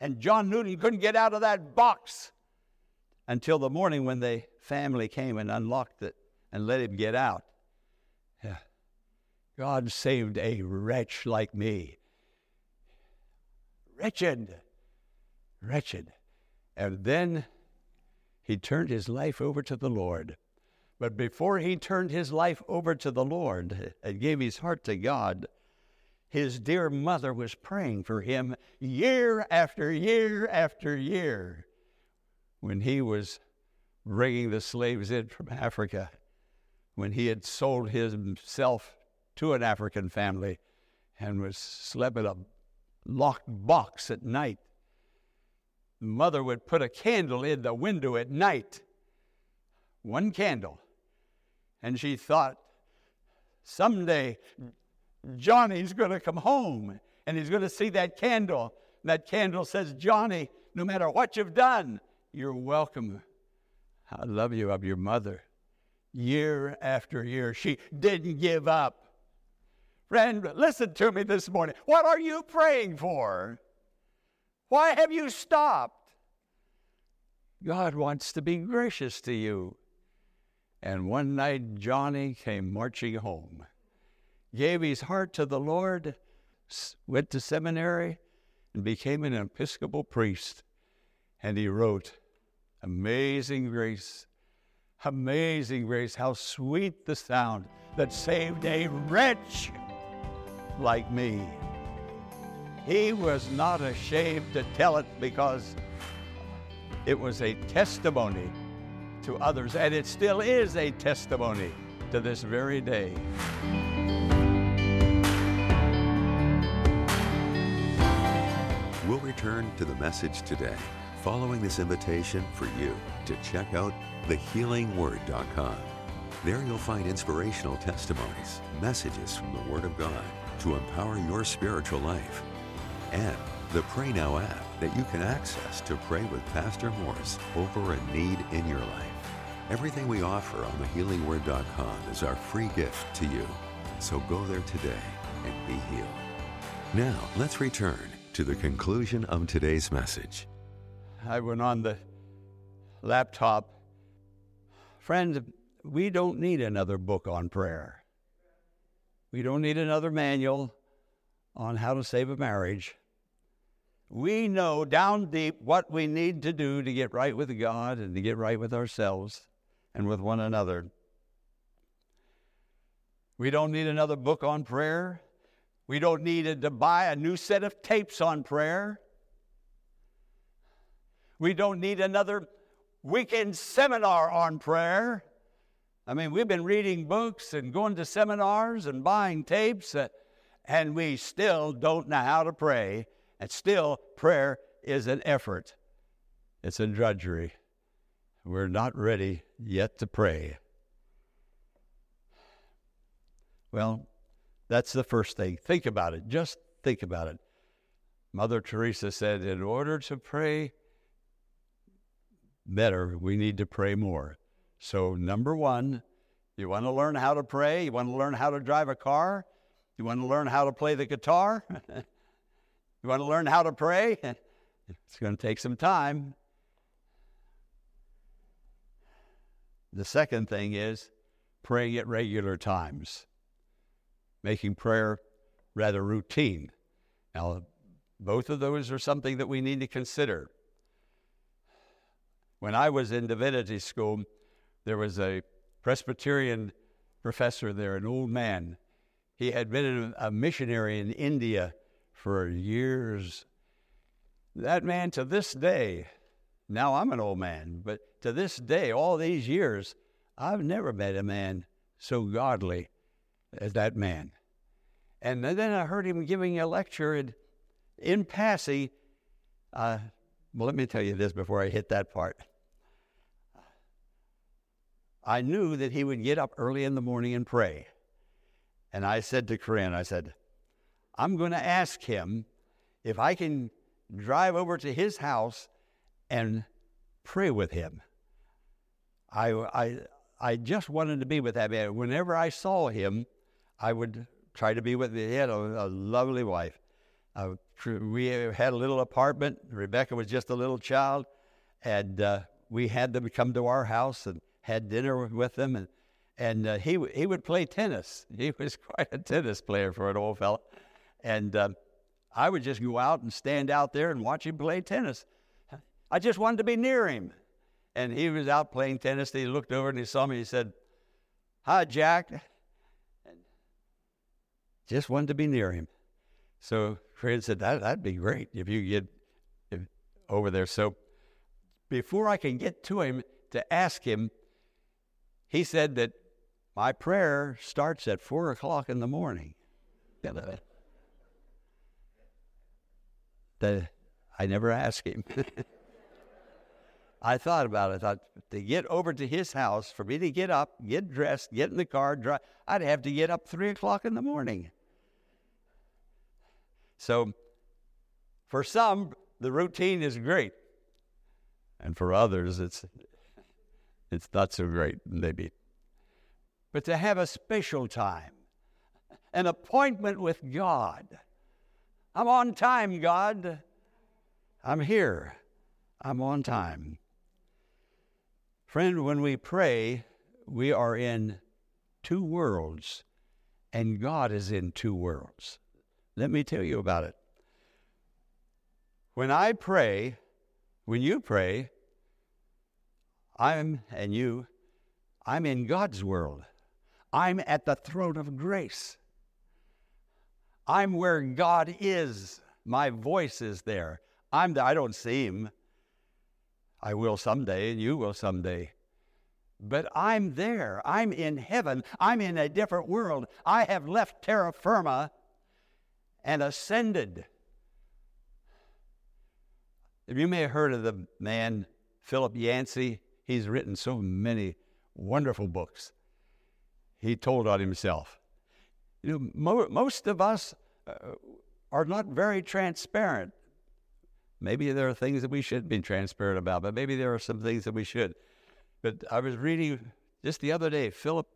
And 0.00 0.18
John 0.18 0.48
Newton 0.48 0.76
couldn't 0.78 1.00
get 1.00 1.16
out 1.16 1.34
of 1.34 1.42
that 1.42 1.74
box 1.74 2.32
until 3.28 3.58
the 3.58 3.70
morning 3.70 4.04
when 4.04 4.20
the 4.20 4.42
family 4.58 5.08
came 5.08 5.36
and 5.36 5.50
unlocked 5.50 6.02
it 6.02 6.16
and 6.52 6.66
let 6.66 6.80
him 6.80 6.96
get 6.96 7.14
out. 7.14 7.44
Yeah. 8.42 8.56
God 9.58 9.92
saved 9.92 10.38
a 10.38 10.62
wretch 10.62 11.26
like 11.26 11.54
me. 11.54 11.98
Wretched, 13.98 14.56
wretched. 15.60 16.12
And 16.76 17.04
then 17.04 17.44
he 18.42 18.56
turned 18.56 18.88
his 18.88 19.08
life 19.08 19.40
over 19.40 19.62
to 19.62 19.76
the 19.76 19.90
Lord. 19.90 20.36
But 20.98 21.16
before 21.16 21.58
he 21.58 21.76
turned 21.76 22.10
his 22.10 22.32
life 22.32 22.62
over 22.68 22.94
to 22.94 23.10
the 23.10 23.24
Lord 23.24 23.94
and 24.02 24.20
gave 24.20 24.40
his 24.40 24.58
heart 24.58 24.82
to 24.84 24.96
God, 24.96 25.46
his 26.30 26.60
dear 26.60 26.88
mother 26.88 27.34
was 27.34 27.56
praying 27.56 28.04
for 28.04 28.22
him 28.22 28.54
year 28.78 29.44
after 29.50 29.92
year 29.92 30.46
after 30.46 30.96
year 30.96 31.66
when 32.60 32.80
he 32.80 33.02
was 33.02 33.40
bringing 34.06 34.50
the 34.50 34.60
slaves 34.60 35.10
in 35.10 35.26
from 35.26 35.48
Africa, 35.50 36.10
when 36.94 37.12
he 37.12 37.26
had 37.26 37.44
sold 37.44 37.90
himself 37.90 38.96
to 39.36 39.54
an 39.54 39.62
African 39.62 40.08
family 40.08 40.58
and 41.18 41.40
was 41.40 41.58
slept 41.58 42.16
in 42.16 42.26
a 42.26 42.36
locked 43.04 43.46
box 43.48 44.10
at 44.10 44.22
night. 44.22 44.58
Mother 46.00 46.44
would 46.44 46.66
put 46.66 46.80
a 46.80 46.88
candle 46.88 47.42
in 47.42 47.62
the 47.62 47.74
window 47.74 48.16
at 48.16 48.30
night, 48.30 48.80
one 50.02 50.30
candle, 50.30 50.78
and 51.82 51.98
she 51.98 52.16
thought, 52.16 52.56
someday 53.62 54.38
Johnny's 55.36 55.92
going 55.92 56.10
to 56.10 56.20
come 56.20 56.36
home 56.36 57.00
and 57.26 57.36
he's 57.36 57.50
going 57.50 57.62
to 57.62 57.68
see 57.68 57.90
that 57.90 58.16
candle. 58.16 58.74
That 59.04 59.26
candle 59.26 59.64
says, 59.64 59.94
Johnny, 59.94 60.50
no 60.74 60.84
matter 60.84 61.08
what 61.10 61.36
you've 61.36 61.54
done, 61.54 62.00
you're 62.32 62.54
welcome. 62.54 63.22
I 64.10 64.24
love 64.24 64.52
you 64.52 64.70
of 64.70 64.84
your 64.84 64.96
mother. 64.96 65.42
Year 66.12 66.76
after 66.82 67.22
year, 67.22 67.54
she 67.54 67.78
didn't 67.96 68.38
give 68.38 68.66
up. 68.66 69.06
Friend, 70.08 70.50
listen 70.56 70.92
to 70.94 71.12
me 71.12 71.22
this 71.22 71.48
morning. 71.48 71.76
What 71.86 72.04
are 72.04 72.18
you 72.18 72.42
praying 72.42 72.96
for? 72.96 73.60
Why 74.68 74.90
have 74.94 75.12
you 75.12 75.30
stopped? 75.30 76.14
God 77.62 77.94
wants 77.94 78.32
to 78.32 78.42
be 78.42 78.56
gracious 78.56 79.20
to 79.22 79.32
you. 79.32 79.76
And 80.82 81.08
one 81.08 81.36
night, 81.36 81.76
Johnny 81.76 82.34
came 82.34 82.72
marching 82.72 83.14
home, 83.16 83.66
gave 84.54 84.80
his 84.80 85.02
heart 85.02 85.32
to 85.34 85.46
the 85.46 85.60
Lord, 85.60 86.14
went 87.06 87.30
to 87.30 87.40
seminary, 87.40 88.18
and 88.74 88.84
became 88.84 89.24
an 89.24 89.34
Episcopal 89.34 90.04
priest. 90.04 90.62
And 91.42 91.56
he 91.56 91.68
wrote, 91.68 92.18
Amazing 92.82 93.70
grace, 93.70 94.26
amazing 95.04 95.86
grace, 95.86 96.14
how 96.14 96.32
sweet 96.32 97.06
the 97.06 97.16
sound 97.16 97.66
that 97.96 98.12
saved 98.12 98.64
a 98.64 98.88
wretch 98.88 99.70
like 100.78 101.10
me. 101.12 101.46
He 102.86 103.12
was 103.12 103.48
not 103.50 103.80
ashamed 103.80 104.52
to 104.54 104.64
tell 104.74 104.96
it 104.96 105.06
because 105.20 105.76
it 107.06 107.18
was 107.18 107.42
a 107.42 107.54
testimony 107.68 108.50
to 109.22 109.36
others, 109.38 109.76
and 109.76 109.92
it 109.92 110.06
still 110.06 110.40
is 110.40 110.76
a 110.76 110.90
testimony 110.92 111.70
to 112.10 112.20
this 112.20 112.42
very 112.42 112.80
day. 112.80 113.14
Return 119.30 119.70
to 119.76 119.84
the 119.84 119.94
message 119.94 120.42
today 120.42 120.74
following 121.22 121.60
this 121.60 121.78
invitation 121.78 122.44
for 122.52 122.66
you 122.80 122.96
to 123.24 123.36
check 123.44 123.74
out 123.74 123.94
thehealingword.com. 124.26 125.76
There 126.44 126.60
you'll 126.64 126.78
find 126.78 127.06
inspirational 127.06 127.76
testimonies, 127.76 128.60
messages 128.82 129.36
from 129.36 129.52
the 129.52 129.72
Word 129.72 129.84
of 129.84 129.96
God 129.96 130.24
to 130.60 130.74
empower 130.74 131.16
your 131.16 131.44
spiritual 131.44 132.00
life, 132.00 132.42
and 133.12 133.36
the 133.72 133.82
Pray 133.82 134.12
Now 134.12 134.38
app 134.38 134.80
that 134.80 134.96
you 134.96 135.04
can 135.12 135.22
access 135.22 135.80
to 135.82 135.94
pray 136.08 136.24
with 136.24 136.44
Pastor 136.46 136.90
Morris 136.90 137.38
over 137.54 137.92
a 137.92 138.12
need 138.12 138.44
in 138.50 138.66
your 138.66 138.80
life. 138.80 139.32
Everything 139.70 140.08
we 140.08 140.22
offer 140.22 140.64
on 140.64 140.72
thehealingword.com 140.72 142.10
is 142.10 142.24
our 142.24 142.34
free 142.34 142.68
gift 142.74 143.14
to 143.14 143.26
you. 143.26 143.46
So 144.00 144.18
go 144.28 144.44
there 144.46 144.62
today 144.62 145.04
and 145.44 145.66
be 145.68 145.74
healed. 145.94 146.08
Now, 146.94 147.16
let's 147.36 147.60
return 147.60 148.10
to 148.32 148.44
the 148.44 148.54
conclusion 148.54 149.24
of 149.24 149.46
today's 149.46 149.90
message. 149.90 150.46
I 151.26 151.40
went 151.40 151.60
on 151.60 151.82
the 151.82 151.98
laptop. 153.02 153.80
Friends, 154.98 155.40
we 155.84 156.10
don't 156.10 156.38
need 156.38 156.60
another 156.60 156.96
book 156.96 157.26
on 157.26 157.48
prayer. 157.48 158.04
We 159.32 159.42
don't 159.42 159.62
need 159.62 159.78
another 159.78 160.10
manual 160.10 160.74
on 161.56 161.76
how 161.76 161.94
to 161.94 162.04
save 162.04 162.30
a 162.30 162.36
marriage. 162.36 162.94
We 164.08 164.48
know 164.48 164.84
down 164.84 165.30
deep 165.30 165.60
what 165.60 165.90
we 165.90 166.06
need 166.06 166.42
to 166.42 166.52
do 166.52 166.82
to 166.82 166.92
get 166.92 167.12
right 167.12 167.36
with 167.36 167.56
God 167.58 167.98
and 167.98 168.14
to 168.14 168.20
get 168.20 168.36
right 168.36 168.58
with 168.58 168.74
ourselves 168.74 169.42
and 169.94 170.06
with 170.06 170.20
one 170.20 170.40
another. 170.40 170.90
We 173.38 173.50
don't 173.50 173.72
need 173.72 173.86
another 173.86 174.16
book 174.16 174.44
on 174.44 174.64
prayer. 174.64 175.22
We 175.90 175.98
don't 175.98 176.22
need 176.22 176.62
to 176.62 176.70
buy 176.70 177.06
a 177.06 177.16
new 177.16 177.36
set 177.36 177.64
of 177.64 177.82
tapes 177.82 178.20
on 178.20 178.44
prayer. 178.44 179.00
We 181.40 181.52
don't 181.52 181.80
need 181.80 181.98
another 181.98 182.46
weekend 183.02 183.56
seminar 183.58 184.30
on 184.30 184.60
prayer. 184.60 185.24
I 186.06 186.14
mean, 186.14 186.30
we've 186.30 186.46
been 186.46 186.62
reading 186.62 187.08
books 187.08 187.54
and 187.54 187.72
going 187.72 187.96
to 187.96 188.04
seminars 188.04 188.86
and 188.86 189.02
buying 189.02 189.42
tapes, 189.42 189.96
uh, 189.96 190.06
and 190.64 190.94
we 190.94 191.16
still 191.16 191.72
don't 191.72 192.08
know 192.08 192.18
how 192.18 192.44
to 192.44 192.52
pray. 192.52 193.08
And 193.40 193.50
still, 193.50 193.98
prayer 194.16 194.58
is 194.84 195.08
an 195.08 195.20
effort, 195.24 195.74
it's 196.62 196.78
a 196.78 196.86
drudgery. 196.86 197.54
We're 198.44 198.68
not 198.68 198.96
ready 198.96 199.42
yet 199.58 199.98
to 199.98 200.06
pray. 200.06 200.58
Well, 203.72 204.06
that's 204.70 204.92
the 204.92 205.02
first 205.04 205.36
thing. 205.36 205.58
Think 205.60 205.84
about 205.84 206.14
it. 206.14 206.28
Just 206.28 206.56
think 206.84 207.02
about 207.02 207.26
it. 207.26 207.38
Mother 208.32 208.60
Teresa 208.60 209.10
said, 209.10 209.42
in 209.42 209.62
order 209.62 209.98
to 209.98 210.16
pray 210.16 210.72
better, 212.64 213.18
we 213.18 213.36
need 213.36 213.58
to 213.58 213.66
pray 213.66 213.96
more. 213.96 214.38
So, 214.78 215.16
number 215.16 215.56
one, 215.56 216.02
you 216.56 216.68
want 216.68 216.84
to 216.84 216.92
learn 216.92 217.16
how 217.16 217.34
to 217.34 217.42
pray? 217.42 217.84
You 217.84 217.92
want 217.92 218.10
to 218.10 218.16
learn 218.16 218.32
how 218.32 218.50
to 218.50 218.60
drive 218.60 218.88
a 218.88 218.94
car? 218.94 219.44
You 219.98 220.04
want 220.04 220.20
to 220.20 220.26
learn 220.26 220.46
how 220.46 220.64
to 220.66 220.72
play 220.72 220.94
the 220.94 221.04
guitar? 221.04 221.64
you 221.88 223.08
want 223.08 223.20
to 223.20 223.26
learn 223.26 223.46
how 223.46 223.64
to 223.64 223.72
pray? 223.72 224.18
it's 224.22 225.18
going 225.20 225.36
to 225.36 225.46
take 225.46 225.58
some 225.58 225.76
time. 225.76 226.34
The 229.92 230.04
second 230.04 230.48
thing 230.48 230.74
is 230.74 231.10
praying 231.64 231.98
at 231.98 232.06
regular 232.06 232.56
times, 232.56 233.26
making 234.42 234.74
prayer 234.74 235.18
rather 235.74 236.02
routine. 236.02 236.70
Now, 237.34 237.62
both 238.18 238.50
of 238.50 238.60
those 238.60 238.90
are 238.90 238.98
something 238.98 239.38
that 239.38 239.48
we 239.48 239.60
need 239.60 239.80
to 239.80 239.86
consider. 239.86 240.50
When 242.58 242.74
I 242.74 242.90
was 242.90 243.12
in 243.12 243.26
divinity 243.26 243.78
school, 243.78 244.24
there 244.84 244.98
was 244.98 245.18
a 245.18 245.42
Presbyterian 245.82 246.72
professor 247.22 247.72
there, 247.72 247.96
an 247.96 248.06
old 248.06 248.30
man. 248.30 248.76
He 249.36 249.52
had 249.52 249.70
been 249.70 250.14
a 250.18 250.30
missionary 250.30 251.00
in 251.00 251.12
India 251.12 251.74
for 252.12 252.46
years. 252.48 253.46
That 254.54 254.84
man, 254.84 255.10
to 255.12 255.24
this 255.24 255.52
day, 255.54 256.08
now 256.68 256.94
I'm 256.94 257.12
an 257.12 257.20
old 257.20 257.38
man, 257.38 257.80
but 257.82 258.00
to 258.22 258.32
this 258.32 258.56
day, 258.56 258.92
all 258.92 259.16
these 259.16 259.48
years, 259.48 259.94
I've 260.36 260.62
never 260.62 260.92
met 260.92 261.16
a 261.16 261.22
man 261.22 261.64
so 261.98 262.24
godly 262.24 262.88
as 263.56 263.72
that 263.74 263.96
man. 263.96 264.32
And 265.22 265.44
then 265.44 265.72
I 265.72 265.84
heard 265.84 266.06
him 266.06 266.24
giving 266.24 266.58
a 266.58 266.66
lecture, 266.66 267.14
and 267.14 267.34
in 267.98 268.24
passing, 268.24 268.90
uh, 269.72 269.98
well, 270.54 270.66
let 270.66 270.74
me 270.74 270.86
tell 270.86 271.02
you 271.02 271.14
this 271.14 271.32
before 271.32 271.62
I 271.62 271.68
hit 271.68 271.90
that 271.90 272.12
part. 272.12 272.38
I 275.24 275.42
knew 275.42 275.76
that 275.76 275.92
he 275.92 276.02
would 276.02 276.24
get 276.24 276.38
up 276.38 276.54
early 276.56 276.84
in 276.84 276.94
the 276.94 277.02
morning 277.02 277.34
and 277.34 277.46
pray. 277.46 277.86
And 278.92 279.04
I 279.04 279.20
said 279.20 279.46
to 279.48 279.58
Corinne, 279.58 279.94
I 279.94 280.02
said, 280.02 280.34
I'm 281.16 281.36
going 281.36 281.52
to 281.52 281.64
ask 281.64 282.02
him 282.02 282.46
if 283.04 283.18
I 283.18 283.34
can 283.34 283.70
drive 284.14 284.56
over 284.56 284.78
to 284.78 284.92
his 284.92 285.18
house 285.18 285.68
and 286.30 286.64
pray 287.22 287.50
with 287.50 287.72
him. 287.72 288.00
I, 289.32 289.52
I, 289.52 289.98
I 290.40 290.56
just 290.56 290.88
wanted 290.88 291.20
to 291.20 291.26
be 291.26 291.40
with 291.40 291.54
that 291.54 291.70
man. 291.70 291.94
Whenever 291.94 292.34
I 292.34 292.48
saw 292.48 292.88
him, 292.88 293.26
I 293.80 293.92
would 293.92 294.26
try 294.54 294.74
to 294.74 294.82
be 294.82 294.96
with. 294.96 295.14
He 295.14 295.34
had 295.34 295.48
a, 295.48 295.84
a 295.84 295.88
lovely 295.88 296.44
wife. 296.44 296.80
Uh, 297.34 297.54
we 297.84 298.26
had 298.26 298.72
a 298.72 298.76
little 298.76 299.00
apartment. 299.00 299.58
Rebecca 299.70 300.14
was 300.14 300.26
just 300.26 300.50
a 300.50 300.54
little 300.54 300.78
child, 300.78 301.26
and 301.82 302.20
uh, 302.20 302.40
we 302.68 302.88
had 302.88 303.12
them 303.12 303.28
come 303.30 303.54
to 303.54 303.66
our 303.66 303.84
house 303.84 304.26
and 304.26 304.40
had 304.60 304.88
dinner 304.88 305.26
with 305.26 305.54
them, 305.54 305.76
and 305.76 305.88
and 306.36 306.66
uh, 306.66 306.78
he 306.78 306.98
he 307.14 307.26
would 307.26 307.44
play 307.44 307.64
tennis. 307.66 308.26
He 308.36 308.52
was 308.58 308.76
quite 308.76 309.08
a 309.12 309.18
tennis 309.18 309.60
player 309.60 309.92
for 309.92 310.10
an 310.10 310.16
old 310.16 310.38
fellow, 310.38 310.60
and 311.22 311.54
uh, 311.56 311.70
I 312.34 312.50
would 312.50 312.62
just 312.62 312.82
go 312.82 312.98
out 312.98 313.22
and 313.22 313.32
stand 313.32 313.70
out 313.70 313.92
there 313.92 314.10
and 314.10 314.20
watch 314.20 314.46
him 314.46 314.58
play 314.58 314.80
tennis. 314.80 315.24
I 316.10 316.18
just 316.18 316.38
wanted 316.38 316.58
to 316.58 316.64
be 316.64 316.76
near 316.76 317.06
him, 317.06 317.32
And 317.94 318.12
he 318.12 318.30
was 318.30 318.48
out 318.48 318.72
playing 318.72 318.98
tennis. 318.98 319.32
He 319.32 319.46
looked 319.46 319.72
over 319.72 319.90
and 319.90 319.98
he 319.98 320.04
saw 320.04 320.26
me. 320.26 320.38
He 320.38 320.44
said, 320.44 320.72
Hi, 321.62 321.84
Jack. 321.84 322.42
Just 324.90 325.08
wanted 325.08 325.28
to 325.28 325.34
be 325.34 325.46
near 325.46 325.70
him. 325.70 325.86
So 326.58 326.98
Fred 327.14 327.44
said, 327.44 327.60
that, 327.60 327.80
That'd 327.80 328.02
be 328.02 328.14
great 328.14 328.48
if 328.52 328.68
you 328.68 328.82
get 328.82 329.06
if, 329.70 329.82
over 330.28 330.50
there. 330.50 330.66
So 330.66 330.96
before 331.88 332.28
I 332.28 332.36
can 332.36 332.56
get 332.58 332.82
to 332.84 333.00
him 333.00 333.22
to 333.52 333.72
ask 333.72 334.02
him, 334.02 334.32
he 335.46 335.62
said 335.62 335.94
that 335.94 336.10
my 336.74 336.90
prayer 336.90 337.56
starts 337.60 338.08
at 338.08 338.20
four 338.20 338.50
o'clock 338.50 338.88
in 338.88 338.98
the 338.98 339.06
morning. 339.06 339.54
I 344.36 344.46
never 344.46 344.72
asked 344.72 345.06
him. 345.06 345.22
I 347.22 347.38
thought 347.38 347.66
about 347.66 347.92
it. 347.92 347.94
I 347.96 347.98
thought 347.98 348.18
to 348.50 348.60
get 348.60 348.86
over 348.86 349.12
to 349.12 349.24
his 349.24 349.52
house, 349.52 349.92
for 349.92 350.02
me 350.02 350.18
to 350.18 350.32
get 350.32 350.50
up, 350.50 350.70
get 350.84 351.12
dressed, 351.12 351.52
get 351.52 351.70
in 351.70 351.76
the 351.76 351.84
car, 351.84 352.16
drive, 352.16 352.40
I'd 352.66 352.82
have 352.82 353.02
to 353.02 353.12
get 353.12 353.30
up 353.30 353.46
three 353.46 353.68
o'clock 353.68 354.04
in 354.04 354.14
the 354.14 354.22
morning. 354.22 354.72
So, 357.00 357.32
for 358.48 358.62
some, 358.62 359.14
the 359.40 359.50
routine 359.50 360.02
is 360.02 360.18
great, 360.18 360.52
and 361.80 361.96
for 361.96 362.12
others, 362.12 362.60
it's 362.60 362.84
it's 364.10 364.28
not 364.34 364.52
so 364.52 364.66
great, 364.66 364.98
maybe. 365.06 365.52
But 366.74 366.84
to 366.84 366.98
have 366.98 367.16
a 367.16 367.26
special 367.26 367.88
time, 367.88 368.32
an 369.32 369.46
appointment 369.46 370.20
with 370.20 370.52
God. 370.52 371.18
I'm 372.14 372.28
on 372.28 372.52
time, 372.52 373.00
God. 373.00 373.62
I'm 374.62 374.80
here. 374.80 375.36
I'm 376.02 376.20
on 376.20 376.42
time. 376.42 376.98
Friend, 378.66 379.06
when 379.06 379.22
we 379.22 379.38
pray, 379.38 380.04
we 380.46 380.70
are 380.70 380.94
in 380.94 381.38
two 382.02 382.22
worlds, 382.22 383.04
and 383.72 383.98
God 383.98 384.32
is 384.32 384.52
in 384.52 384.72
two 384.72 384.94
worlds. 384.94 385.58
Let 386.20 386.30
me 386.30 386.44
tell 386.44 386.62
you 386.62 386.78
about 386.78 387.04
it. 387.04 387.14
When 389.14 389.30
I 389.30 389.54
pray, 389.54 390.18
when 390.84 391.00
you 391.00 391.18
pray, 391.18 391.70
I'm, 393.38 393.80
and 393.90 394.14
you, 394.14 394.46
I'm 395.24 395.46
in 395.46 395.66
God's 395.66 396.04
world. 396.04 396.42
I'm 397.10 397.40
at 397.46 397.64
the 397.64 397.74
throne 397.74 398.18
of 398.18 398.36
grace. 398.36 398.98
I'm 400.66 400.92
where 400.92 401.22
God 401.22 401.74
is. 401.80 402.42
My 402.66 402.90
voice 402.90 403.40
is 403.40 403.62
there. 403.62 404.02
I'm 404.30 404.52
the, 404.52 404.62
I 404.62 404.74
don't 404.74 404.94
see 404.94 405.24
him. 405.24 405.48
I 406.82 406.92
will 406.92 407.16
someday, 407.16 407.70
and 407.70 407.80
you 407.80 407.96
will 407.96 408.12
someday. 408.12 408.72
But 409.58 409.90
I'm 409.96 410.34
there. 410.34 410.82
I'm 410.84 411.14
in 411.14 411.38
heaven. 411.38 411.82
I'm 411.98 412.20
in 412.20 412.36
a 412.36 412.50
different 412.50 412.90
world. 412.90 413.24
I 413.46 413.64
have 413.64 413.88
left 413.88 414.22
terra 414.22 414.52
firma 414.52 415.12
and 416.24 416.42
ascended. 416.42 417.24
You 420.06 420.26
may 420.26 420.42
have 420.42 420.50
heard 420.50 420.72
of 420.72 420.82
the 420.82 421.06
man 421.18 421.66
Philip 422.02 422.32
Yancey. 422.34 423.00
He's 423.24 423.48
written 423.48 423.76
so 423.76 423.98
many 423.98 424.56
wonderful 424.94 425.46
books. 425.46 425.92
He 426.98 427.16
told 427.16 427.46
on 427.46 427.60
himself. 427.60 428.20
You 429.02 429.12
know, 429.12 429.30
mo- 429.34 429.68
most 429.70 430.06
of 430.06 430.20
us 430.20 430.54
uh, 430.86 431.14
are 431.72 431.84
not 431.84 432.06
very 432.06 432.42
transparent. 432.42 433.32
Maybe 434.40 434.72
there 434.72 434.88
are 434.88 434.94
things 434.94 435.22
that 435.22 435.30
we 435.30 435.42
should 435.42 435.68
be 435.68 435.80
transparent 435.80 436.38
about, 436.38 436.62
but 436.62 436.74
maybe 436.74 436.96
there 436.96 437.14
are 437.14 437.18
some 437.18 437.40
things 437.40 437.64
that 437.64 437.72
we 437.72 437.84
should. 437.84 438.14
But 438.82 439.04
I 439.10 439.20
was 439.20 439.36
reading 439.36 439.92
just 440.24 440.40
the 440.40 440.52
other 440.52 440.70
day 440.70 440.90
Philip 440.90 441.26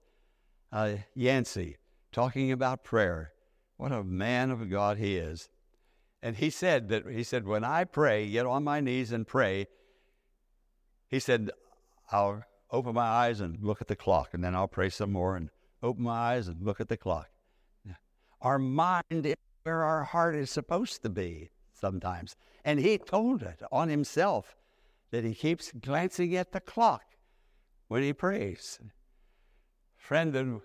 uh, 0.73 0.95
Yancey 1.14 1.76
talking 2.13 2.50
about 2.50 2.82
prayer. 2.82 3.33
What 3.76 3.93
a 3.93 4.04
man 4.04 4.50
of 4.50 4.71
God 4.71 4.99
he 4.99 5.17
is. 5.17 5.49
And 6.23 6.37
he 6.37 6.49
said 6.50 6.89
that 6.89 7.06
he 7.06 7.23
said, 7.23 7.47
when 7.47 7.65
I 7.65 7.84
pray, 7.84 8.30
get 8.30 8.47
on 8.47 8.65
my 8.65 8.80
knees 8.80 9.13
and 9.13 9.26
pray, 9.26 9.67
he 11.08 11.19
said, 11.19 11.50
I'll 12.10 12.45
open 12.71 12.95
my 12.95 13.02
eyes 13.06 13.41
and 13.41 13.63
look 13.63 13.80
at 13.80 13.89
the 13.89 13.97
clock, 13.97 14.30
and 14.32 14.43
then 14.43 14.54
I'll 14.54 14.69
pray 14.69 14.89
some 14.91 15.13
more 15.13 15.37
and 15.37 15.50
open 15.82 16.04
my 16.04 16.34
eyes 16.34 16.49
and 16.49 16.63
look 16.63 16.80
at 16.80 16.89
the 16.89 16.97
clock. 16.97 17.28
Our 18.41 18.58
mind 18.58 19.26
is 19.26 19.37
where 19.63 19.82
our 19.82 20.04
heart 20.04 20.34
is 20.34 20.50
supposed 20.50 21.02
to 21.02 21.08
be 21.08 21.50
sometimes. 21.73 22.37
And 22.65 22.78
he 22.78 22.99
told 22.99 23.43
it 23.43 23.63
on 23.73 23.89
himself 23.89 24.56
that 25.10 25.25
he 25.25 25.34
keeps 25.34 25.73
glancing 25.73 26.37
at 26.37 26.52
the 26.52 26.60
clock 26.60 27.02
when 27.89 28.02
he 28.02 28.13
prays. 28.13 28.78
Friend, 29.97 30.60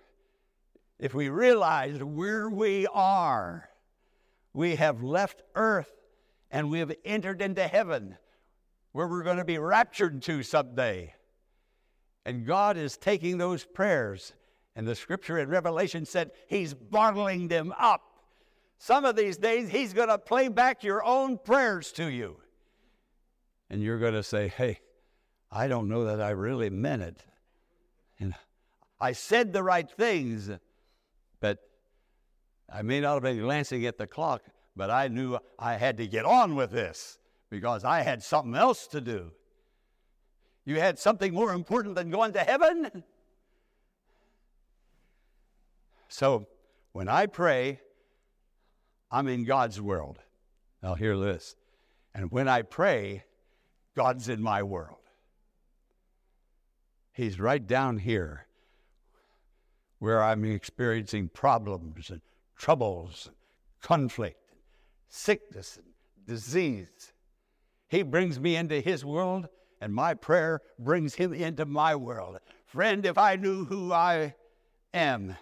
if 1.00 1.14
we 1.14 1.30
realize 1.30 2.04
where 2.04 2.50
we 2.50 2.86
are, 2.92 3.70
we 4.52 4.76
have 4.76 5.02
left 5.02 5.42
earth 5.54 5.90
and 6.50 6.70
we 6.70 6.80
have 6.80 6.92
entered 7.06 7.40
into 7.40 7.66
heaven 7.66 8.16
where 8.92 9.08
we're 9.08 9.22
going 9.22 9.38
to 9.38 9.44
be 9.44 9.56
raptured 9.56 10.20
to 10.22 10.42
someday. 10.42 11.14
And 12.26 12.44
God 12.44 12.76
is 12.76 12.98
taking 12.98 13.38
those 13.38 13.64
prayers, 13.64 14.34
and 14.76 14.86
the 14.86 14.94
scripture 14.94 15.38
in 15.38 15.48
Revelation 15.48 16.04
said 16.04 16.32
He's 16.48 16.74
bottling 16.74 17.48
them 17.48 17.72
up. 17.78 18.02
Some 18.76 19.06
of 19.06 19.16
these 19.16 19.38
days, 19.38 19.70
He's 19.70 19.94
going 19.94 20.08
to 20.08 20.18
play 20.18 20.48
back 20.48 20.84
your 20.84 21.02
own 21.02 21.38
prayers 21.38 21.92
to 21.92 22.10
you. 22.10 22.36
And 23.70 23.82
you're 23.82 23.98
going 23.98 24.14
to 24.14 24.22
say, 24.22 24.48
Hey, 24.48 24.80
I 25.50 25.66
don't 25.66 25.88
know 25.88 26.04
that 26.04 26.20
I 26.20 26.30
really 26.30 26.68
meant 26.68 27.02
it. 27.02 27.24
And 28.18 28.34
I 29.00 29.12
said 29.12 29.54
the 29.54 29.62
right 29.62 29.90
things, 29.90 30.50
but 31.40 31.58
I 32.72 32.82
may 32.82 33.00
not 33.00 33.14
have 33.14 33.22
been 33.22 33.40
glancing 33.40 33.84
at 33.86 33.98
the 33.98 34.06
clock, 34.06 34.42
but 34.76 34.90
I 34.90 35.08
knew 35.08 35.38
I 35.58 35.74
had 35.74 35.96
to 35.96 36.06
get 36.06 36.24
on 36.24 36.54
with 36.54 36.70
this 36.70 37.18
because 37.50 37.84
I 37.84 38.02
had 38.02 38.22
something 38.22 38.54
else 38.54 38.86
to 38.88 39.00
do. 39.00 39.32
You 40.64 40.78
had 40.78 40.98
something 40.98 41.34
more 41.34 41.52
important 41.52 41.96
than 41.96 42.10
going 42.10 42.32
to 42.34 42.40
heaven? 42.40 43.02
So 46.08 46.46
when 46.92 47.08
I 47.08 47.26
pray, 47.26 47.80
I'm 49.10 49.26
in 49.28 49.44
God's 49.44 49.80
world. 49.80 50.18
Now, 50.82 50.94
hear 50.94 51.16
this. 51.16 51.56
And 52.14 52.30
when 52.30 52.48
I 52.48 52.62
pray, 52.62 53.24
God's 53.96 54.28
in 54.28 54.42
my 54.42 54.62
world. 54.62 54.96
He's 57.12 57.40
right 57.40 57.64
down 57.64 57.98
here 57.98 58.46
where 60.00 60.22
I'm 60.22 60.44
experiencing 60.44 61.28
problems 61.28 62.10
and 62.10 62.20
troubles, 62.56 63.30
conflict, 63.80 64.54
sickness, 65.08 65.76
and 65.76 65.86
disease. 66.26 67.12
He 67.86 68.02
brings 68.02 68.40
me 68.40 68.56
into 68.56 68.80
His 68.80 69.04
world, 69.04 69.48
and 69.80 69.94
my 69.94 70.14
prayer 70.14 70.62
brings 70.78 71.14
Him 71.14 71.32
into 71.32 71.66
my 71.66 71.94
world. 71.94 72.38
Friend, 72.66 73.04
if 73.04 73.18
I 73.18 73.36
knew 73.36 73.64
who 73.66 73.92
I 73.92 74.34
am 74.92 75.36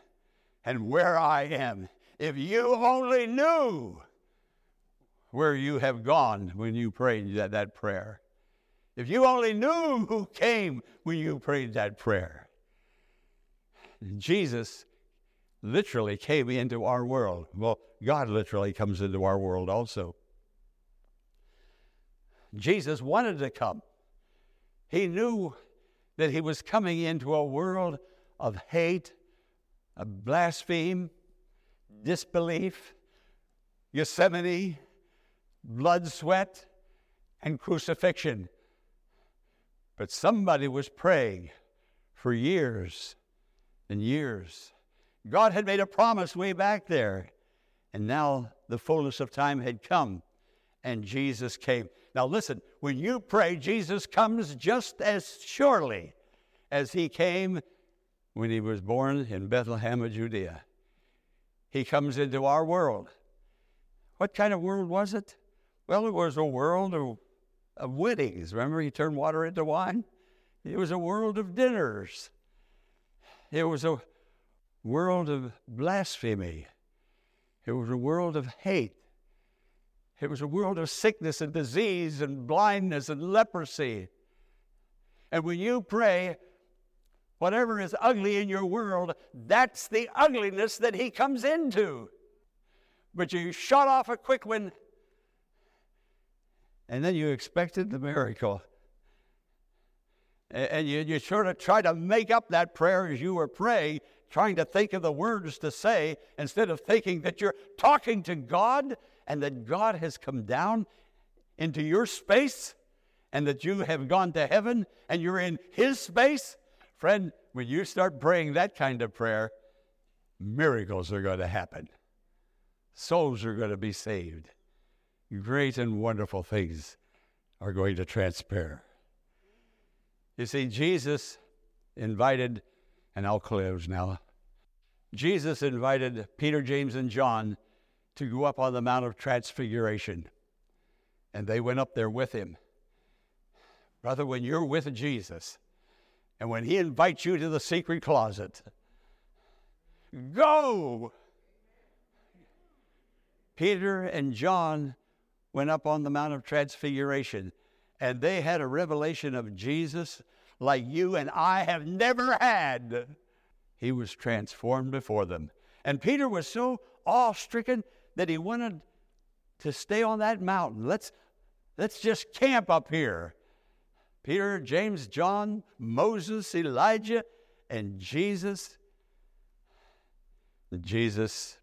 and 0.64 0.88
where 0.88 1.18
I 1.18 1.44
am, 1.44 1.88
if 2.18 2.36
you 2.36 2.74
only 2.74 3.26
knew 3.26 4.02
where 5.30 5.54
you 5.54 5.78
have 5.78 6.02
gone 6.02 6.52
when 6.56 6.74
you 6.74 6.90
prayed 6.90 7.36
that, 7.36 7.52
that 7.52 7.74
prayer, 7.74 8.20
if 8.96 9.08
you 9.08 9.24
only 9.24 9.52
knew 9.52 10.06
who 10.08 10.26
came 10.34 10.82
when 11.04 11.18
you 11.18 11.38
prayed 11.38 11.74
that 11.74 11.96
prayer. 11.96 12.47
Jesus 14.16 14.84
literally 15.62 16.16
came 16.16 16.50
into 16.50 16.84
our 16.84 17.04
world. 17.04 17.46
Well, 17.54 17.78
God 18.04 18.28
literally 18.28 18.72
comes 18.72 19.00
into 19.00 19.24
our 19.24 19.38
world 19.38 19.68
also. 19.68 20.14
Jesus 22.54 23.02
wanted 23.02 23.38
to 23.40 23.50
come. 23.50 23.82
He 24.88 25.06
knew 25.06 25.54
that 26.16 26.30
he 26.30 26.40
was 26.40 26.62
coming 26.62 27.00
into 27.00 27.34
a 27.34 27.44
world 27.44 27.98
of 28.40 28.56
hate, 28.68 29.12
of 29.96 30.24
blaspheme, 30.24 31.10
disbelief, 32.04 32.94
Gethsemane, 33.94 34.78
blood, 35.64 36.08
sweat, 36.08 36.66
and 37.42 37.58
crucifixion. 37.58 38.48
But 39.96 40.10
somebody 40.10 40.68
was 40.68 40.88
praying 40.88 41.50
for 42.14 42.32
years 42.32 43.16
and 43.88 44.02
years. 44.02 44.72
God 45.28 45.52
had 45.52 45.66
made 45.66 45.80
a 45.80 45.86
promise 45.86 46.34
way 46.36 46.52
back 46.52 46.86
there, 46.86 47.28
and 47.92 48.06
now 48.06 48.50
the 48.68 48.78
fullness 48.78 49.20
of 49.20 49.30
time 49.30 49.60
had 49.60 49.82
come, 49.82 50.22
and 50.84 51.04
Jesus 51.04 51.56
came. 51.56 51.88
Now, 52.14 52.26
listen, 52.26 52.60
when 52.80 52.98
you 52.98 53.20
pray, 53.20 53.56
Jesus 53.56 54.06
comes 54.06 54.54
just 54.54 55.00
as 55.00 55.38
surely 55.44 56.14
as 56.70 56.92
he 56.92 57.08
came 57.08 57.60
when 58.34 58.50
he 58.50 58.60
was 58.60 58.80
born 58.80 59.26
in 59.30 59.48
Bethlehem 59.48 60.02
of 60.02 60.12
Judea. 60.12 60.62
He 61.70 61.84
comes 61.84 62.18
into 62.18 62.44
our 62.44 62.64
world. 62.64 63.10
What 64.16 64.34
kind 64.34 64.54
of 64.54 64.60
world 64.60 64.88
was 64.88 65.14
it? 65.14 65.36
Well, 65.86 66.06
it 66.06 66.14
was 66.14 66.36
a 66.36 66.44
world 66.44 66.94
of 66.94 67.18
of 67.78 67.94
weddings. 67.94 68.52
Remember, 68.52 68.80
he 68.80 68.90
turned 68.90 69.16
water 69.16 69.44
into 69.44 69.64
wine? 69.64 70.04
It 70.64 70.76
was 70.76 70.90
a 70.90 70.98
world 70.98 71.38
of 71.38 71.54
dinners. 71.54 72.30
It 73.50 73.64
was 73.64 73.84
a 73.84 74.00
world 74.84 75.28
of 75.28 75.52
blasphemy. 75.66 76.66
It 77.64 77.72
was 77.72 77.90
a 77.90 77.96
world 77.96 78.36
of 78.36 78.46
hate. 78.58 78.94
It 80.20 80.28
was 80.28 80.40
a 80.40 80.46
world 80.46 80.78
of 80.78 80.90
sickness 80.90 81.40
and 81.40 81.52
disease 81.52 82.20
and 82.20 82.46
blindness 82.46 83.08
and 83.08 83.22
leprosy. 83.32 84.08
And 85.30 85.44
when 85.44 85.58
you 85.58 85.80
pray, 85.80 86.36
whatever 87.38 87.80
is 87.80 87.94
ugly 88.00 88.38
in 88.38 88.48
your 88.48 88.64
world, 88.66 89.14
that's 89.32 89.88
the 89.88 90.08
ugliness 90.14 90.78
that 90.78 90.94
He 90.94 91.10
comes 91.10 91.44
into. 91.44 92.08
But 93.14 93.32
you 93.32 93.52
shot 93.52 93.88
off 93.88 94.08
a 94.08 94.16
quick 94.16 94.44
one, 94.44 94.72
and 96.88 97.04
then 97.04 97.14
you 97.14 97.28
expected 97.28 97.90
the 97.90 97.98
miracle. 97.98 98.62
And 100.50 100.88
you, 100.88 101.00
you 101.00 101.18
sort 101.18 101.46
of 101.46 101.58
try 101.58 101.82
to 101.82 101.94
make 101.94 102.30
up 102.30 102.48
that 102.48 102.74
prayer 102.74 103.06
as 103.06 103.20
you 103.20 103.34
were 103.34 103.48
praying, 103.48 104.00
trying 104.30 104.56
to 104.56 104.64
think 104.64 104.92
of 104.92 105.02
the 105.02 105.12
words 105.12 105.58
to 105.58 105.70
say 105.70 106.16
instead 106.38 106.70
of 106.70 106.80
thinking 106.80 107.20
that 107.22 107.40
you're 107.40 107.54
talking 107.76 108.22
to 108.24 108.34
God 108.34 108.96
and 109.26 109.42
that 109.42 109.66
God 109.66 109.96
has 109.96 110.16
come 110.16 110.44
down 110.44 110.86
into 111.58 111.82
your 111.82 112.06
space 112.06 112.74
and 113.32 113.46
that 113.46 113.64
you 113.64 113.80
have 113.80 114.08
gone 114.08 114.32
to 114.32 114.46
heaven 114.46 114.86
and 115.08 115.20
you're 115.20 115.38
in 115.38 115.58
His 115.72 116.00
space. 116.00 116.56
Friend, 116.96 117.30
when 117.52 117.66
you 117.66 117.84
start 117.84 118.20
praying 118.20 118.54
that 118.54 118.74
kind 118.74 119.02
of 119.02 119.14
prayer, 119.14 119.50
miracles 120.40 121.12
are 121.12 121.22
going 121.22 121.40
to 121.40 121.46
happen. 121.46 121.88
Souls 122.94 123.44
are 123.44 123.54
going 123.54 123.70
to 123.70 123.76
be 123.76 123.92
saved. 123.92 124.48
Great 125.42 125.76
and 125.76 126.00
wonderful 126.00 126.42
things 126.42 126.96
are 127.60 127.72
going 127.72 127.96
to 127.96 128.04
transpire. 128.04 128.82
You 130.38 130.46
see, 130.46 130.66
Jesus 130.66 131.36
invited, 131.96 132.62
and 133.16 133.26
I'll 133.26 133.40
close 133.40 133.88
now. 133.88 134.20
Jesus 135.12 135.62
invited 135.62 136.28
Peter, 136.36 136.62
James, 136.62 136.94
and 136.94 137.10
John 137.10 137.56
to 138.14 138.30
go 138.30 138.44
up 138.44 138.60
on 138.60 138.72
the 138.72 138.80
Mount 138.80 139.04
of 139.04 139.16
Transfiguration. 139.16 140.28
And 141.34 141.46
they 141.46 141.60
went 141.60 141.80
up 141.80 141.94
there 141.94 142.08
with 142.08 142.32
him. 142.32 142.56
Brother, 144.00 144.24
when 144.24 144.44
you're 144.44 144.64
with 144.64 144.94
Jesus 144.94 145.58
and 146.38 146.48
when 146.48 146.64
he 146.64 146.76
invites 146.76 147.24
you 147.24 147.36
to 147.36 147.48
the 147.48 147.58
secret 147.58 148.00
closet, 148.02 148.62
go. 150.32 151.12
Peter 153.56 154.04
and 154.04 154.32
John 154.32 154.94
went 155.52 155.68
up 155.68 155.84
on 155.84 156.04
the 156.04 156.10
Mount 156.10 156.32
of 156.32 156.44
Transfiguration 156.44 157.50
and 158.00 158.20
they 158.20 158.40
had 158.40 158.60
a 158.60 158.66
revelation 158.66 159.34
of 159.34 159.56
Jesus 159.56 160.22
like 160.60 160.84
you 160.86 161.16
and 161.16 161.30
I 161.30 161.64
have 161.64 161.86
never 161.86 162.36
had. 162.40 163.16
He 163.76 163.92
was 163.92 164.14
transformed 164.14 164.90
before 164.90 165.24
them. 165.24 165.50
And 165.84 166.00
Peter 166.00 166.28
was 166.28 166.46
so 166.46 166.80
awe 167.04 167.32
stricken 167.32 167.84
that 168.16 168.28
he 168.28 168.38
wanted 168.38 168.80
to 169.60 169.72
stay 169.72 170.02
on 170.02 170.18
that 170.18 170.40
mountain. 170.40 170.86
Let's, 170.86 171.12
let's 171.76 172.00
just 172.00 172.32
camp 172.34 172.70
up 172.70 172.88
here. 172.90 173.34
Peter, 174.22 174.60
James, 174.60 175.06
John, 175.06 175.62
Moses, 175.78 176.54
Elijah, 176.54 177.24
and 177.70 177.98
Jesus. 177.98 178.76
Jesus 180.80 181.58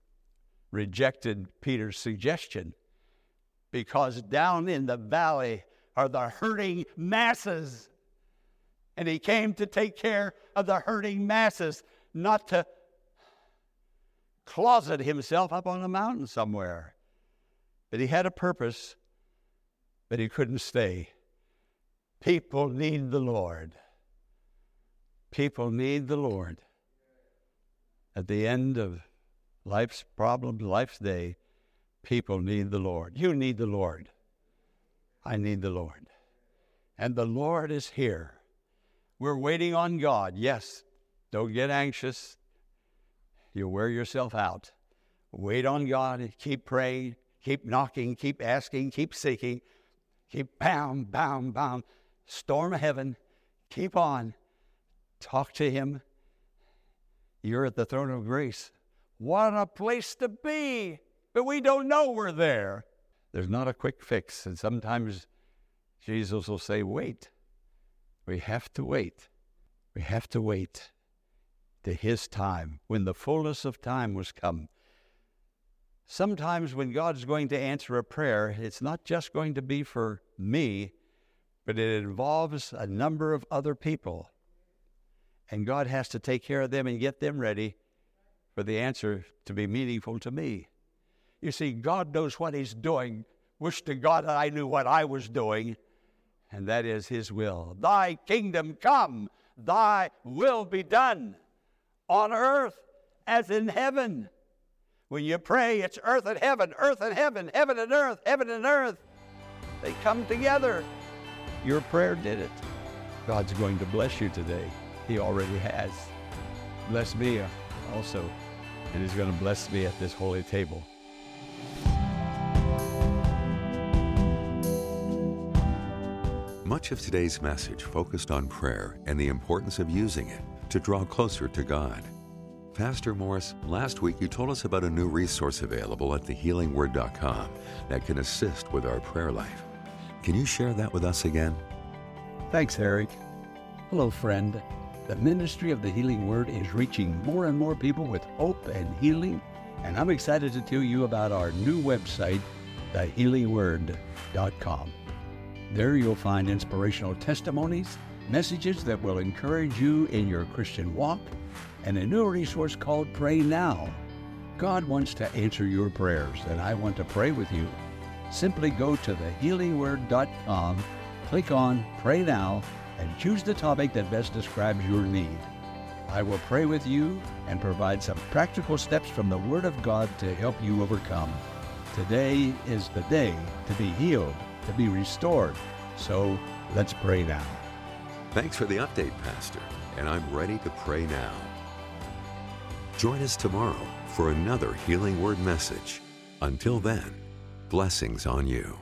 rejected 0.72 1.48
Peter's 1.62 1.98
suggestion 1.98 2.74
because 3.72 4.22
down 4.22 4.68
in 4.68 4.86
the 4.86 4.98
valley 4.98 5.64
are 5.96 6.10
the 6.10 6.30
hurting 6.30 6.86
masses. 6.96 7.90
And 8.98 9.08
he 9.08 9.20
came 9.20 9.54
to 9.56 9.66
take 9.66 9.96
care 9.98 10.34
of 10.56 10.66
the 10.66 10.80
hurting 10.80 11.28
masses, 11.28 11.84
not 12.14 12.48
to 12.50 12.66
closet 14.46 15.02
himself 15.02 15.52
up 15.52 15.68
on 15.68 15.84
a 15.84 15.88
mountain 15.88 16.28
somewhere. 16.28 16.96
But 17.92 18.00
he 18.00 18.08
had 18.08 18.26
a 18.26 18.32
purpose, 18.32 18.96
but 20.10 20.20
he 20.20 20.30
couldn't 20.30 20.60
stay. 20.60 21.10
People 22.22 22.70
need 22.70 23.12
the 23.12 23.20
Lord. 23.20 23.74
People 25.32 25.72
need 25.72 26.08
the 26.08 26.18
Lord. 26.18 26.62
At 28.16 28.28
the 28.28 28.48
end 28.48 28.78
of 28.78 29.02
life's 29.66 30.06
problems, 30.16 30.62
life's 30.62 30.98
day, 30.98 31.36
people 32.04 32.40
need 32.40 32.72
the 32.72 32.80
Lord. 32.80 33.18
You 33.18 33.36
need 33.36 33.58
the 33.58 33.66
Lord. 33.66 34.10
I 35.26 35.38
need 35.38 35.62
the 35.62 35.70
Lord. 35.70 36.08
And 36.98 37.16
the 37.16 37.26
Lord 37.26 37.72
is 37.72 37.90
here. 37.90 38.36
We're 39.20 39.38
waiting 39.38 39.74
on 39.74 39.98
God. 39.98 40.36
Yes, 40.38 40.84
don't 41.32 41.54
get 41.54 41.70
anxious. 41.70 42.38
You'll 43.54 43.72
wear 43.72 43.90
yourself 43.90 44.36
out. 44.36 44.72
Wait 45.32 45.66
on 45.66 45.88
God. 45.88 46.32
Keep 46.38 46.66
praying. 46.66 47.16
Keep 47.44 47.66
knocking. 47.66 48.16
Keep 48.16 48.44
asking. 48.44 48.92
Keep 48.92 49.14
seeking. 49.16 49.62
Keep 50.32 50.60
bound, 50.60 51.12
bound, 51.12 51.54
bound. 51.54 51.84
Storm 52.26 52.74
of 52.74 52.82
heaven. 52.82 53.16
Keep 53.70 53.96
on. 53.96 54.34
Talk 55.20 55.54
to 55.54 55.72
Him. 55.72 56.02
You're 57.42 57.66
at 57.66 57.76
the 57.76 57.86
throne 57.86 58.12
of 58.12 58.26
grace. 58.26 58.72
What 59.18 59.54
a 59.54 59.66
place 59.66 60.16
to 60.16 60.28
be! 60.30 61.00
But 61.34 61.46
we 61.46 61.62
don't 61.62 61.88
know 61.88 62.12
we're 62.12 62.32
there. 62.32 62.86
There's 63.36 63.50
not 63.50 63.68
a 63.68 63.74
quick 63.74 64.02
fix. 64.02 64.46
And 64.46 64.58
sometimes 64.58 65.28
Jesus 66.00 66.48
will 66.48 66.58
say, 66.58 66.84
wait. 66.84 67.30
We 68.26 68.40
have 68.40 68.72
to 68.76 68.86
wait. 68.86 69.28
We 69.94 70.04
have 70.04 70.30
to 70.30 70.42
wait 70.42 70.94
to 71.84 71.94
his 71.94 72.30
time, 72.30 72.80
when 72.88 73.04
the 73.04 73.14
fullness 73.14 73.66
of 73.66 73.82
time 73.82 74.14
was 74.14 74.32
come. 74.32 74.70
Sometimes 76.06 76.74
when 76.74 76.94
God's 76.94 77.26
going 77.26 77.50
to 77.50 77.60
answer 77.60 77.98
a 77.98 78.06
prayer, 78.06 78.56
it's 78.58 78.82
not 78.82 79.04
just 79.04 79.34
going 79.34 79.54
to 79.56 79.62
be 79.62 79.84
for 79.84 80.22
me, 80.38 80.94
but 81.66 81.78
it 81.78 82.04
involves 82.04 82.72
a 82.72 82.88
number 82.88 83.34
of 83.34 83.44
other 83.52 83.76
people. 83.76 84.30
And 85.52 85.68
God 85.68 85.88
has 85.88 86.08
to 86.10 86.20
take 86.20 86.42
care 86.42 86.62
of 86.62 86.72
them 86.72 86.88
and 86.88 87.02
get 87.02 87.20
them 87.20 87.38
ready 87.38 87.76
for 88.54 88.64
the 88.64 88.80
answer 88.80 89.26
to 89.44 89.54
be 89.54 89.68
meaningful 89.68 90.20
to 90.20 90.32
me. 90.32 90.70
You 91.46 91.52
see, 91.52 91.74
God 91.74 92.12
knows 92.12 92.40
what 92.40 92.56
He's 92.56 92.74
doing. 92.74 93.24
Wish 93.60 93.84
to 93.84 93.94
God 93.94 94.26
I 94.26 94.50
knew 94.50 94.66
what 94.66 94.88
I 94.88 95.06
was 95.06 95.30
doing, 95.30 95.78
and 96.52 96.68
that 96.68 96.86
is 96.86 97.08
His 97.08 97.32
will. 97.32 97.78
Thy 97.80 98.18
kingdom 98.26 98.76
come, 98.82 99.30
thy 99.56 100.10
will 100.24 100.66
be 100.66 100.82
done 100.82 101.36
on 102.10 102.34
earth 102.34 102.76
as 103.28 103.52
in 103.52 103.68
heaven. 103.68 104.28
When 105.10 105.24
you 105.24 105.38
pray, 105.38 105.82
it's 105.82 106.00
earth 106.04 106.26
and 106.26 106.40
heaven, 106.40 106.74
earth 106.80 107.02
and 107.02 107.14
heaven, 107.14 107.52
heaven 107.54 107.78
and 107.78 107.94
earth, 107.94 108.22
heaven 108.26 108.50
and 108.50 108.66
earth. 108.66 108.98
They 109.84 109.94
come 110.02 110.26
together. 110.26 110.84
Your 111.64 111.82
prayer 111.82 112.16
did 112.16 112.40
it. 112.40 112.50
God's 113.28 113.54
going 113.54 113.78
to 113.78 113.86
bless 113.86 114.20
you 114.20 114.30
today. 114.30 114.68
He 115.08 115.20
already 115.20 115.60
has. 115.60 115.92
Bless 116.90 117.14
me 117.14 117.40
also, 117.94 118.28
and 118.96 119.04
He's 119.04 119.14
going 119.14 119.32
to 119.32 119.38
bless 119.38 119.72
me 119.72 119.86
at 119.86 119.98
this 120.00 120.12
holy 120.12 120.42
table. 120.42 120.84
Much 126.66 126.92
of 126.92 127.00
today's 127.00 127.42
message 127.44 127.84
focused 127.84 128.32
on 128.32 128.48
prayer 128.48 128.98
and 129.06 129.20
the 129.20 129.28
importance 129.28 129.78
of 129.78 129.88
using 129.88 130.30
it 130.30 130.42
to 130.68 130.80
draw 130.80 131.06
closer 131.06 131.48
to 131.48 131.64
God. 131.64 132.04
Pastor 132.74 133.14
Morris, 133.14 133.54
last 133.68 134.02
week 134.02 134.20
you 134.20 134.28
told 134.28 134.50
us 134.50 134.66
about 134.66 134.84
a 134.84 134.90
new 134.90 135.08
resource 135.08 135.62
available 135.62 136.16
at 136.16 136.24
thehealingword.com 136.24 137.50
that 137.88 138.04
can 138.08 138.18
assist 138.18 138.74
with 138.74 138.84
our 138.84 139.00
prayer 139.00 139.32
life. 139.32 139.62
Can 140.24 140.34
you 140.34 140.44
share 140.44 140.74
that 140.74 140.92
with 140.92 141.06
us 141.06 141.26
again? 141.26 141.56
Thanks, 142.52 142.80
Eric. 142.80 143.10
Hello, 143.92 144.10
friend. 144.10 144.60
The 145.08 145.18
ministry 145.18 145.70
of 145.70 145.84
the 145.84 145.92
Healing 145.92 146.28
Word 146.28 146.50
is 146.50 146.74
reaching 146.74 147.24
more 147.26 147.46
and 147.46 147.60
more 147.60 147.76
people 147.76 148.06
with 148.06 148.24
hope 148.38 148.70
and 148.70 148.92
healing, 148.96 149.40
and 149.84 149.96
I'm 149.96 150.10
excited 150.10 150.52
to 150.54 150.62
tell 150.62 150.82
you 150.82 151.04
about 151.04 151.32
our 151.32 151.52
new 151.52 151.80
website, 151.80 152.42
thehealingword.com. 152.92 154.92
There 155.74 155.98
you'll 155.98 156.16
find 156.16 156.50
inspirational 156.50 157.16
testimonies, 157.16 157.98
messages 158.30 158.84
that 158.84 159.02
will 159.02 159.18
encourage 159.18 159.80
you 159.80 160.06
in 160.08 160.28
your 160.28 160.46
Christian 160.46 160.96
walk, 160.96 161.20
and 161.84 161.98
a 161.98 162.06
new 162.06 162.26
resource 162.26 162.76
called 162.76 163.12
Pray 163.14 163.40
Now. 163.40 163.90
God 164.58 164.86
wants 164.86 165.14
to 165.16 165.32
answer 165.36 165.66
your 165.66 165.90
prayers, 165.90 166.40
and 166.50 166.62
I 166.62 166.74
want 166.74 166.96
to 166.98 167.04
pray 167.04 167.32
with 167.32 167.52
you. 167.52 167.68
Simply 168.32 168.70
go 168.70 168.96
to 168.98 169.16
thehealingword.com, 169.16 170.84
click 171.30 171.52
on 171.52 171.86
Pray 172.02 172.24
Now, 172.24 172.62
and 172.98 173.18
choose 173.18 173.44
the 173.44 173.54
topic 173.54 173.92
that 173.94 174.10
best 174.10 174.34
describes 174.34 174.86
your 174.86 175.02
need. 175.02 175.38
I 176.08 176.22
will 176.22 176.40
pray 176.48 176.66
with 176.66 176.88
you 176.88 177.22
and 177.48 177.60
provide 177.60 178.02
some 178.02 178.18
practical 178.32 178.78
steps 178.78 179.10
from 179.10 179.30
the 179.30 179.38
Word 179.38 179.66
of 179.66 179.82
God 179.82 180.08
to 180.20 180.34
help 180.36 180.56
you 180.64 180.82
overcome. 180.82 181.34
Today 181.96 182.54
is 182.68 182.90
the 182.90 183.02
day 183.02 183.36
to 183.68 183.74
be 183.74 183.90
healed 183.92 184.36
to 184.66 184.74
be 184.74 184.88
restored. 184.88 185.56
So 185.98 186.38
let's 186.76 186.94
pray 186.94 187.24
now. 187.24 187.46
Thanks 188.32 188.58
for 188.58 188.66
the 188.66 188.78
update, 188.78 189.14
Pastor, 189.24 189.62
and 189.98 190.10
I'm 190.10 190.30
ready 190.34 190.58
to 190.60 190.70
pray 190.70 191.06
now. 191.06 191.34
Join 192.98 193.22
us 193.22 193.36
tomorrow 193.36 193.88
for 194.08 194.32
another 194.32 194.74
Healing 194.86 195.22
Word 195.22 195.40
message. 195.40 196.02
Until 196.42 196.80
then, 196.80 197.14
blessings 197.70 198.26
on 198.26 198.48
you. 198.48 198.78